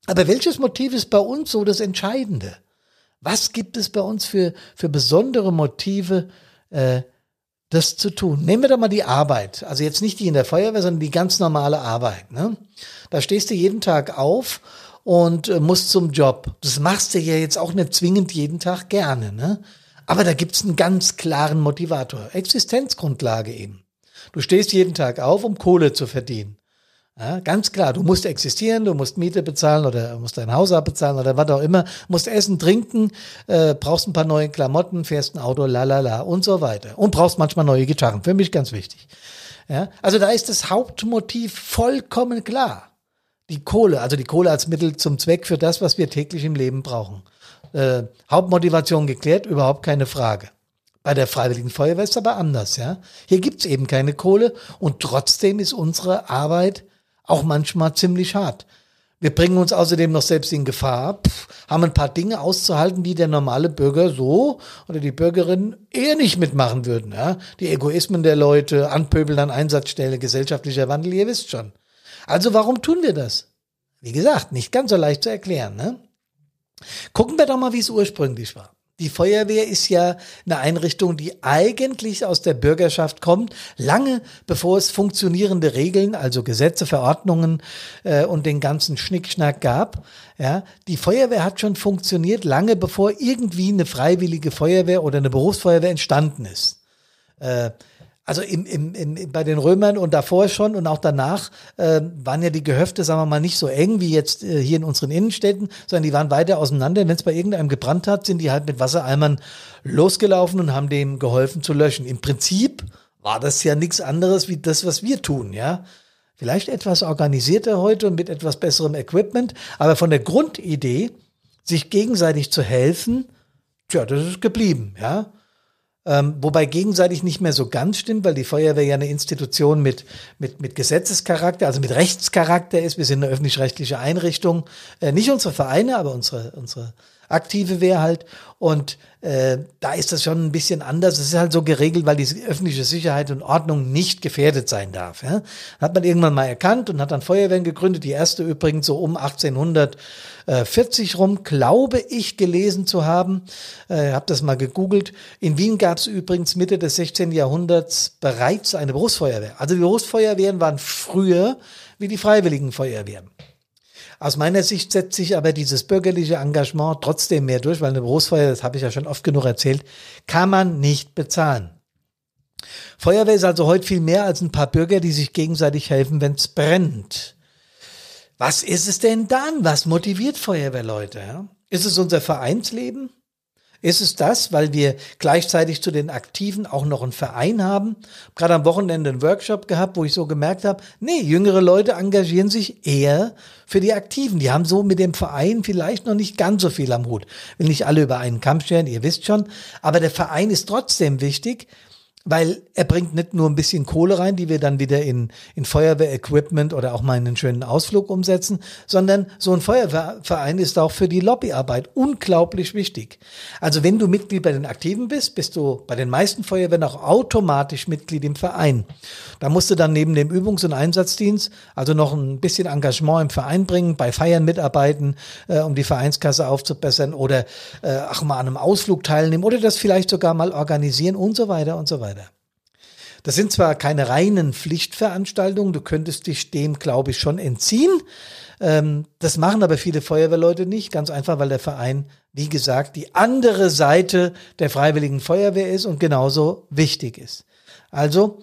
Aber 0.07 0.27
welches 0.27 0.59
Motiv 0.59 0.95
ist 0.95 1.11
bei 1.11 1.19
uns 1.19 1.53
so 1.53 1.63
das 1.63 1.79
Entscheidende? 1.79 2.57
Was 3.21 3.53
gibt 3.53 3.77
es 3.77 3.89
bei 3.89 4.01
uns 4.01 4.25
für, 4.25 4.53
für 4.75 4.89
besondere 4.89 5.53
Motive, 5.53 6.29
äh, 6.71 7.03
das 7.71 7.97
zu 7.97 8.11
tun. 8.11 8.45
Nehmen 8.45 8.63
wir 8.63 8.69
doch 8.71 8.79
mal 8.79 8.89
die 8.89 9.05
Arbeit. 9.05 9.63
Also 9.65 9.85
jetzt 9.85 10.01
nicht 10.01 10.21
die 10.21 10.29
in 10.29 10.35
der 10.35 10.45
Feuerwehr, 10.45 10.83
sondern 10.83 11.01
die 11.01 11.11
ganz 11.11 11.39
normale 11.39 11.81
Arbeit. 11.81 12.31
Ne? 12.33 12.57
Da 13.11 13.21
stehst 13.21 13.51
du 13.51 13.55
jeden 13.55 13.81
Tag 13.81 14.19
auf 14.19 14.61
und 15.05 15.49
äh, 15.49 15.61
musst 15.61 15.91
zum 15.91 16.11
Job. 16.11 16.57
Das 16.61 16.81
machst 16.81 17.15
du 17.15 17.19
ja 17.19 17.35
jetzt 17.35 17.59
auch 17.59 17.73
nicht 17.73 17.95
zwingend 17.95 18.33
jeden 18.33 18.59
Tag 18.59 18.89
gerne. 18.89 19.33
Ne? 19.33 19.63
Aber 20.07 20.25
da 20.25 20.33
gibt's 20.35 20.65
einen 20.65 20.77
ganz 20.77 21.17
klaren 21.17 21.61
Motivator. 21.61 22.31
Existenzgrundlage 22.33 23.53
eben. 23.53 23.85
Du 24.33 24.41
stehst 24.41 24.73
jeden 24.73 24.95
Tag 24.95 25.21
auf, 25.21 25.45
um 25.45 25.59
Kohle 25.59 25.93
zu 25.93 26.07
verdienen. 26.07 26.58
Ja, 27.21 27.41
ganz 27.41 27.73
klar, 27.73 27.93
du 27.93 28.05
musst 28.05 28.27
existieren, 28.27 28.85
du 28.85 28.95
musst 28.95 29.19
Miete 29.19 29.43
bezahlen 29.43 29.87
oder 29.87 30.17
musst 30.21 30.39
dein 30.39 30.53
Haus 30.53 30.71
abbezahlen 30.71 31.19
oder 31.19 31.37
was 31.37 31.51
auch 31.51 31.61
immer, 31.61 31.85
musst 32.07 32.29
essen, 32.29 32.61
trinken, 32.61 33.11
äh, 33.49 33.75
brauchst 33.75 34.07
ein 34.07 34.13
paar 34.13 34.25
neue 34.25 34.49
Klamotten, 34.51 35.05
fährst 35.05 35.35
ein 35.35 35.41
Auto, 35.41 35.67
la 35.67 35.83
la 35.83 35.99
la 35.99 36.21
und 36.21 36.45
so 36.45 36.61
weiter. 36.61 36.97
Und 36.97 37.11
brauchst 37.11 37.39
manchmal 37.39 37.65
neue 37.65 37.87
Gitarren, 37.87 38.23
für 38.23 38.35
mich 38.35 38.53
ganz 38.53 38.71
wichtig. 38.71 39.09
Ja, 39.69 39.89
also 40.01 40.21
da 40.21 40.31
ist 40.31 40.49
das 40.49 40.71
Hauptmotiv 40.71 41.59
vollkommen 41.59 42.45
klar. 42.45 42.93
Die 43.51 43.65
Kohle, 43.65 44.01
also 44.01 44.15
die 44.15 44.25
Kohle 44.25 44.51
als 44.53 44.69
Mittel 44.69 44.97
zum 44.97 45.19
Zweck 45.19 45.47
für 45.47 45.59
das, 45.59 45.81
was 45.81 45.99
wir 45.99 46.09
täglich 46.09 46.45
im 46.45 46.55
Leben 46.55 46.85
brauchen. 46.85 47.23
Äh, 47.73 48.05
Hauptmotivation 48.31 49.09
geklärt, 49.09 49.45
überhaupt 49.47 49.85
keine 49.85 50.07
Frage. 50.07 50.51
Bei 51.03 51.15
der 51.15 51.27
Freiwilligen 51.27 51.71
Feuerwehr 51.71 52.05
ist 52.05 52.17
aber 52.17 52.37
anders, 52.37 52.77
ja. 52.77 52.99
Hier 53.27 53.41
gibt's 53.41 53.65
eben 53.65 53.89
keine 53.89 54.13
Kohle 54.13 54.55
und 54.79 55.01
trotzdem 55.01 55.59
ist 55.59 55.73
unsere 55.73 56.31
Arbeit 56.31 56.85
auch 57.29 57.45
manchmal 57.45 57.95
ziemlich 57.95 58.35
hart. 58.35 58.67
Wir 59.21 59.35
bringen 59.35 59.59
uns 59.59 59.73
außerdem 59.73 60.13
noch 60.13 60.23
selbst 60.23 60.53
in 60.53 60.65
Gefahr, 60.65 61.21
pff, 61.27 61.49
haben 61.67 61.83
ein 61.83 61.95
paar 61.95 62.09
Dinge 62.09 62.41
auszuhalten, 62.41 63.03
die 63.03 63.17
der 63.17 63.27
normale 63.27 63.69
Bürger 63.69 64.11
so 64.11 64.61
oder 64.89 65.01
die 65.01 65.11
Bürgerin 65.11 65.77
eher 65.91 66.15
nicht 66.15 66.39
mitmachen 66.39 66.87
würden. 66.87 67.13
Ja? 67.13 67.39
Die 67.59 67.69
Egoismen 67.69 68.23
der 68.23 68.37
Leute, 68.37 68.91
Anpöbeln 68.91 69.39
an 69.41 69.51
Einsatzstelle, 69.51 70.21
gesellschaftlicher 70.21 70.89
Wandel, 70.89 71.15
ihr 71.15 71.27
wisst 71.27 71.51
schon. 71.51 71.73
Also 72.27 72.55
warum 72.55 72.81
tun 72.81 72.99
wir 73.03 73.13
das? 73.13 73.49
Wie 74.01 74.13
gesagt, 74.13 74.53
nicht 74.53 74.71
ganz 74.71 74.91
so 74.91 74.97
leicht 74.97 75.25
zu 75.25 75.31
erklären. 75.31 75.75
Ne? 75.75 75.99
Gucken 77.13 77.39
wir 77.39 77.47
doch 77.47 77.57
mal, 77.57 77.73
wie 77.73 77.81
es 77.81 77.91
ursprünglich 77.91 78.55
war. 78.55 78.78
Die 79.01 79.09
Feuerwehr 79.09 79.69
ist 79.69 79.89
ja 79.89 80.17
eine 80.45 80.59
Einrichtung, 80.59 81.17
die 81.17 81.41
eigentlich 81.43 82.25
aus 82.25 82.43
der 82.43 82.55
Bürgerschaft 82.55 83.21
kommt, 83.21 83.55
lange 83.77 84.23
bevor 84.47 84.77
es 84.77 84.91
funktionierende 84.91 85.75
Regeln, 85.75 86.17
also 86.17 86.43
Gesetze, 86.43 86.85
Verordnungen 86.85 87.63
äh, 88.03 88.25
und 88.25 88.45
den 88.45 88.59
ganzen 88.59 88.97
Schnickschnack 88.97 89.61
gab. 89.61 90.05
Ja, 90.37 90.65
die 90.89 90.97
Feuerwehr 90.97 91.45
hat 91.45 91.61
schon 91.61 91.77
funktioniert, 91.77 92.45
lange 92.45 92.75
bevor 92.75 93.13
irgendwie 93.21 93.69
eine 93.69 93.87
freiwillige 93.87 94.51
Feuerwehr 94.51 95.05
oder 95.05 95.19
eine 95.19 95.31
Berufsfeuerwehr 95.31 95.91
entstanden 95.91 96.45
ist. 96.45 96.81
Äh, 97.39 97.71
also 98.29 98.43
im, 98.43 98.67
im, 98.67 98.95
im, 98.95 99.33
bei 99.33 99.43
den 99.43 99.57
Römern 99.57 99.97
und 99.97 100.13
davor 100.13 100.49
schon 100.49 100.77
und 100.77 100.87
auch 100.87 100.99
danach 100.99 101.51
äh, 101.79 102.03
waren 102.23 102.43
ja 102.43 102.51
die 102.51 102.63
Gehöfte, 102.63 103.03
sagen 103.03 103.23
wir 103.23 103.27
mal, 103.27 103.41
nicht 103.41 103.57
so 103.57 103.69
eng 103.69 104.03
wie 104.03 104.11
jetzt 104.11 104.45
äh, 104.45 104.63
hier 104.63 104.77
in 104.77 104.85
unseren 104.85 105.11
Innenstädten, 105.11 105.71
sondern 105.87 106.03
die 106.03 106.13
waren 106.13 106.31
weiter 106.31 106.59
auseinander. 106.59 107.09
Wenn 107.09 107.17
es 107.17 107.23
bei 107.23 107.33
irgendeinem 107.33 107.71
gebrannt 107.71 108.07
hat, 108.07 108.27
sind 108.27 108.39
die 108.39 108.51
halt 108.51 108.67
mit 108.67 108.81
Wassereimern 108.81 109.41
losgelaufen 109.83 110.61
und 110.61 110.75
haben 110.75 110.91
dem 110.91 111.19
geholfen 111.19 111.63
zu 111.63 111.73
löschen. 111.73 112.05
Im 112.05 112.21
Prinzip 112.21 112.85
war 113.23 113.41
das 113.41 113.65
ja 113.65 113.75
nichts 113.75 114.03
anderes 114.03 114.47
wie 114.47 114.59
das, 114.59 114.85
was 114.85 115.03
wir 115.03 115.23
tun, 115.23 115.55
ja. 115.55 115.85
Vielleicht 116.37 116.69
etwas 116.69 117.03
organisierter 117.03 117.79
heute 117.79 118.09
und 118.09 118.15
mit 118.15 118.29
etwas 118.29 118.61
besserem 118.61 118.95
Equipment, 118.95 119.55
aber 119.79 119.97
von 119.97 120.11
der 120.11 120.21
Grundidee, 120.21 121.13
sich 121.65 121.89
gegenseitig 121.89 122.53
zu 122.53 122.61
helfen, 122.61 123.25
tja, 123.89 124.05
das 124.05 124.27
ist 124.27 124.43
geblieben, 124.43 124.95
ja. 125.01 125.33
Ähm, 126.09 126.37
wobei 126.41 126.65
gegenseitig 126.65 127.23
nicht 127.23 127.43
mehr 127.43 127.53
so 127.53 127.69
ganz 127.69 127.99
stimmt, 127.99 128.25
weil 128.25 128.33
die 128.33 128.45
Feuerwehr 128.45 128.85
ja 128.85 128.95
eine 128.95 129.09
Institution 129.09 129.83
mit, 129.83 130.07
mit, 130.39 130.59
mit 130.59 130.75
Gesetzescharakter, 130.75 131.67
also 131.67 131.81
mit 131.81 131.91
Rechtscharakter 131.91 132.81
ist. 132.81 132.97
Wir 132.97 133.05
sind 133.05 133.23
eine 133.23 133.31
öffentlich-rechtliche 133.31 133.99
Einrichtung. 133.99 134.65
Äh, 135.01 135.13
nicht 135.13 135.31
unsere 135.31 135.53
Vereine, 135.53 135.99
aber 135.99 136.15
unsere, 136.15 136.53
unsere 136.53 136.95
aktive 137.29 137.81
Wehr 137.81 138.01
halt. 138.01 138.25
Und 138.59 138.99
äh, 139.21 139.59
da 139.81 139.95
ist 139.95 140.13
das 140.13 140.23
schon 140.23 140.47
ein 140.47 140.53
bisschen 140.53 140.83
anders. 140.83 141.19
Es 141.19 141.29
ist 141.29 141.39
halt 141.39 141.53
so 141.53 141.63
geregelt, 141.63 142.07
weil 142.07 142.17
die 142.17 142.27
öffentliche 142.47 142.85
Sicherheit 142.85 143.31
und 143.31 143.43
Ordnung 143.43 143.93
nicht 143.93 144.23
gefährdet 144.23 144.69
sein 144.69 144.93
darf. 144.93 145.23
Ja? 145.23 145.43
Hat 145.81 145.95
man 145.95 146.05
irgendwann 146.05 146.35
mal 146.35 146.47
erkannt 146.47 146.91
und 146.91 147.01
hat 147.01 147.11
dann 147.11 147.23
Feuerwehren 147.23 147.65
gegründet. 147.65 148.05
Die 148.05 148.11
erste 148.11 148.43
übrigens 148.43 148.87
so 148.87 148.99
um 148.99 149.17
1840 149.17 151.19
rum, 151.19 151.43
glaube 151.45 151.99
ich, 151.99 152.37
gelesen 152.37 152.87
zu 152.87 153.05
haben. 153.05 153.43
Äh, 153.89 154.13
habe 154.13 154.27
das 154.27 154.43
mal 154.43 154.57
gegoogelt. 154.57 155.13
In 155.41 155.59
Wien 155.59 155.79
gab 155.79 155.99
es 155.99 156.07
übrigens 156.07 156.57
Mitte 156.57 156.79
des 156.79 156.97
16. 156.97 157.33
Jahrhunderts 157.33 158.17
bereits 158.21 158.75
eine 158.75 158.93
Berufsfeuerwehr. 158.93 159.61
Also 159.61 159.75
die 159.75 159.81
Berufsfeuerwehren 159.81 160.61
waren 160.61 160.79
früher 160.79 161.59
wie 161.99 162.09
die 162.09 162.19
Freiwilligen 162.19 162.73
Feuerwehren. 162.73 163.31
Aus 164.21 164.37
meiner 164.37 164.65
Sicht 164.65 164.91
setzt 164.91 165.15
sich 165.15 165.37
aber 165.37 165.53
dieses 165.53 165.85
bürgerliche 165.85 166.37
Engagement 166.37 166.99
trotzdem 167.03 167.45
mehr 167.45 167.61
durch, 167.61 167.81
weil 167.81 167.91
eine 167.91 168.01
Berufsfeuer, 168.01 168.51
das 168.51 168.65
habe 168.65 168.77
ich 168.77 168.83
ja 168.83 168.91
schon 168.91 169.07
oft 169.07 169.23
genug 169.23 169.45
erzählt, 169.45 169.85
kann 170.27 170.51
man 170.51 170.81
nicht 170.81 171.15
bezahlen. 171.15 171.71
Feuerwehr 172.99 173.35
ist 173.35 173.45
also 173.45 173.67
heute 173.67 173.87
viel 173.87 174.01
mehr 174.01 174.25
als 174.25 174.41
ein 174.41 174.51
paar 174.51 174.67
Bürger, 174.67 174.99
die 174.99 175.13
sich 175.13 175.33
gegenseitig 175.33 175.91
helfen, 175.91 176.21
wenn 176.21 176.33
es 176.33 176.49
brennt. 176.49 177.37
Was 178.39 178.65
ist 178.65 178.89
es 178.89 178.99
denn 178.99 179.29
dann? 179.29 179.65
Was 179.65 179.87
motiviert 179.87 180.37
Feuerwehrleute? 180.37 181.49
Ist 181.71 181.85
es 181.85 181.99
unser 181.99 182.21
Vereinsleben? 182.21 183.11
Ist 183.81 184.01
es 184.01 184.17
das, 184.17 184.53
weil 184.53 184.73
wir 184.73 184.97
gleichzeitig 185.21 185.83
zu 185.83 185.93
den 185.93 186.11
Aktiven 186.11 186.67
auch 186.67 186.85
noch 186.85 187.03
einen 187.03 187.13
Verein 187.13 187.63
haben? 187.63 187.95
Gerade 188.35 188.55
am 188.55 188.65
Wochenende 188.65 189.11
einen 189.11 189.23
Workshop 189.23 189.69
gehabt, 189.69 189.97
wo 189.97 190.05
ich 190.05 190.13
so 190.13 190.27
gemerkt 190.27 190.65
habe, 190.65 190.83
nee, 190.99 191.21
jüngere 191.21 191.61
Leute 191.61 191.93
engagieren 191.93 192.51
sich 192.51 192.85
eher 192.85 193.35
für 193.67 193.79
die 193.79 193.93
Aktiven. 193.93 194.41
Die 194.41 194.51
haben 194.51 194.65
so 194.65 194.83
mit 194.83 194.99
dem 194.99 195.15
Verein 195.15 195.63
vielleicht 195.63 196.07
noch 196.07 196.15
nicht 196.15 196.37
ganz 196.37 196.63
so 196.63 196.71
viel 196.71 196.91
am 196.91 197.07
Hut. 197.07 197.27
Will 197.59 197.69
nicht 197.69 197.87
alle 197.87 198.03
über 198.03 198.19
einen 198.19 198.41
Kamm 198.41 198.61
scheren, 198.61 198.89
ihr 198.89 199.05
wisst 199.05 199.27
schon. 199.27 199.47
Aber 199.81 200.01
der 200.01 200.11
Verein 200.11 200.51
ist 200.51 200.69
trotzdem 200.69 201.21
wichtig, 201.21 201.69
weil 202.31 202.61
er 202.75 202.85
bringt 202.85 203.15
nicht 203.15 203.33
nur 203.33 203.49
ein 203.49 203.55
bisschen 203.55 203.87
Kohle 203.87 204.19
rein, 204.19 204.37
die 204.37 204.51
wir 204.51 204.59
dann 204.59 204.79
wieder 204.79 205.01
in, 205.03 205.31
in 205.55 205.65
Feuerwehrequipment 205.65 206.75
oder 206.75 206.95
auch 206.95 207.01
mal 207.01 207.17
in 207.17 207.27
einen 207.27 207.37
schönen 207.37 207.63
Ausflug 207.63 208.11
umsetzen, 208.11 208.61
sondern 208.87 209.27
so 209.39 209.55
ein 209.55 209.63
Feuerwehrverein 209.63 210.59
ist 210.59 210.79
auch 210.79 210.93
für 210.93 211.09
die 211.09 211.21
Lobbyarbeit 211.21 211.89
unglaublich 211.95 212.75
wichtig. 212.75 213.19
Also 213.63 213.83
wenn 213.83 213.99
du 213.99 214.09
Mitglied 214.09 214.43
bei 214.43 214.53
den 214.53 214.67
Aktiven 214.67 215.09
bist, 215.09 215.37
bist 215.37 215.57
du 215.57 215.83
bei 215.87 215.97
den 215.97 216.11
meisten 216.11 216.45
Feuerwehren 216.45 216.83
auch 216.85 217.03
automatisch 217.03 217.89
Mitglied 217.89 218.25
im 218.25 218.37
Verein. 218.37 218.85
Da 219.41 219.49
musst 219.49 219.71
du 219.71 219.75
dann 219.75 219.95
neben 219.95 220.15
dem 220.15 220.29
Übungs- 220.29 220.67
und 220.67 220.75
Einsatzdienst 220.75 221.51
also 221.75 221.95
noch 221.95 222.13
ein 222.13 222.41
bisschen 222.41 222.67
Engagement 222.67 223.23
im 223.23 223.31
Verein 223.31 223.65
bringen, 223.65 223.97
bei 223.97 224.13
Feiern 224.13 224.45
mitarbeiten, 224.45 225.17
äh, 225.49 225.61
um 225.61 225.75
die 225.75 225.85
Vereinskasse 225.85 226.47
aufzubessern 226.47 227.15
oder 227.15 227.47
äh, 227.83 228.01
auch 228.11 228.23
mal 228.23 228.39
an 228.39 228.49
einem 228.49 228.57
Ausflug 228.59 229.03
teilnehmen 229.03 229.45
oder 229.45 229.59
das 229.59 229.79
vielleicht 229.79 230.11
sogar 230.11 230.35
mal 230.35 230.53
organisieren 230.53 231.17
und 231.17 231.37
so 231.37 231.49
weiter 231.49 231.77
und 231.79 231.89
so 231.89 232.01
weiter. 232.01 232.18
Das 233.23 233.35
sind 233.35 233.53
zwar 233.53 233.75
keine 233.75 234.09
reinen 234.09 234.53
Pflichtveranstaltungen, 234.53 235.73
du 235.73 235.81
könntest 235.81 236.27
dich 236.27 236.51
dem, 236.51 236.79
glaube 236.79 237.11
ich, 237.11 237.19
schon 237.19 237.39
entziehen. 237.39 237.91
Ähm, 238.61 239.07
das 239.19 239.37
machen 239.37 239.63
aber 239.63 239.79
viele 239.79 240.01
Feuerwehrleute 240.01 240.67
nicht, 240.67 240.93
ganz 240.93 241.11
einfach, 241.11 241.39
weil 241.39 241.49
der 241.49 241.59
Verein, 241.59 242.07
wie 242.33 242.49
gesagt, 242.49 242.97
die 242.97 243.15
andere 243.15 243.71
Seite 243.71 244.33
der 244.59 244.71
freiwilligen 244.71 245.21
Feuerwehr 245.21 245.71
ist 245.73 245.87
und 245.87 246.01
genauso 246.01 246.67
wichtig 246.71 247.19
ist. 247.19 247.45
Also, 247.91 248.43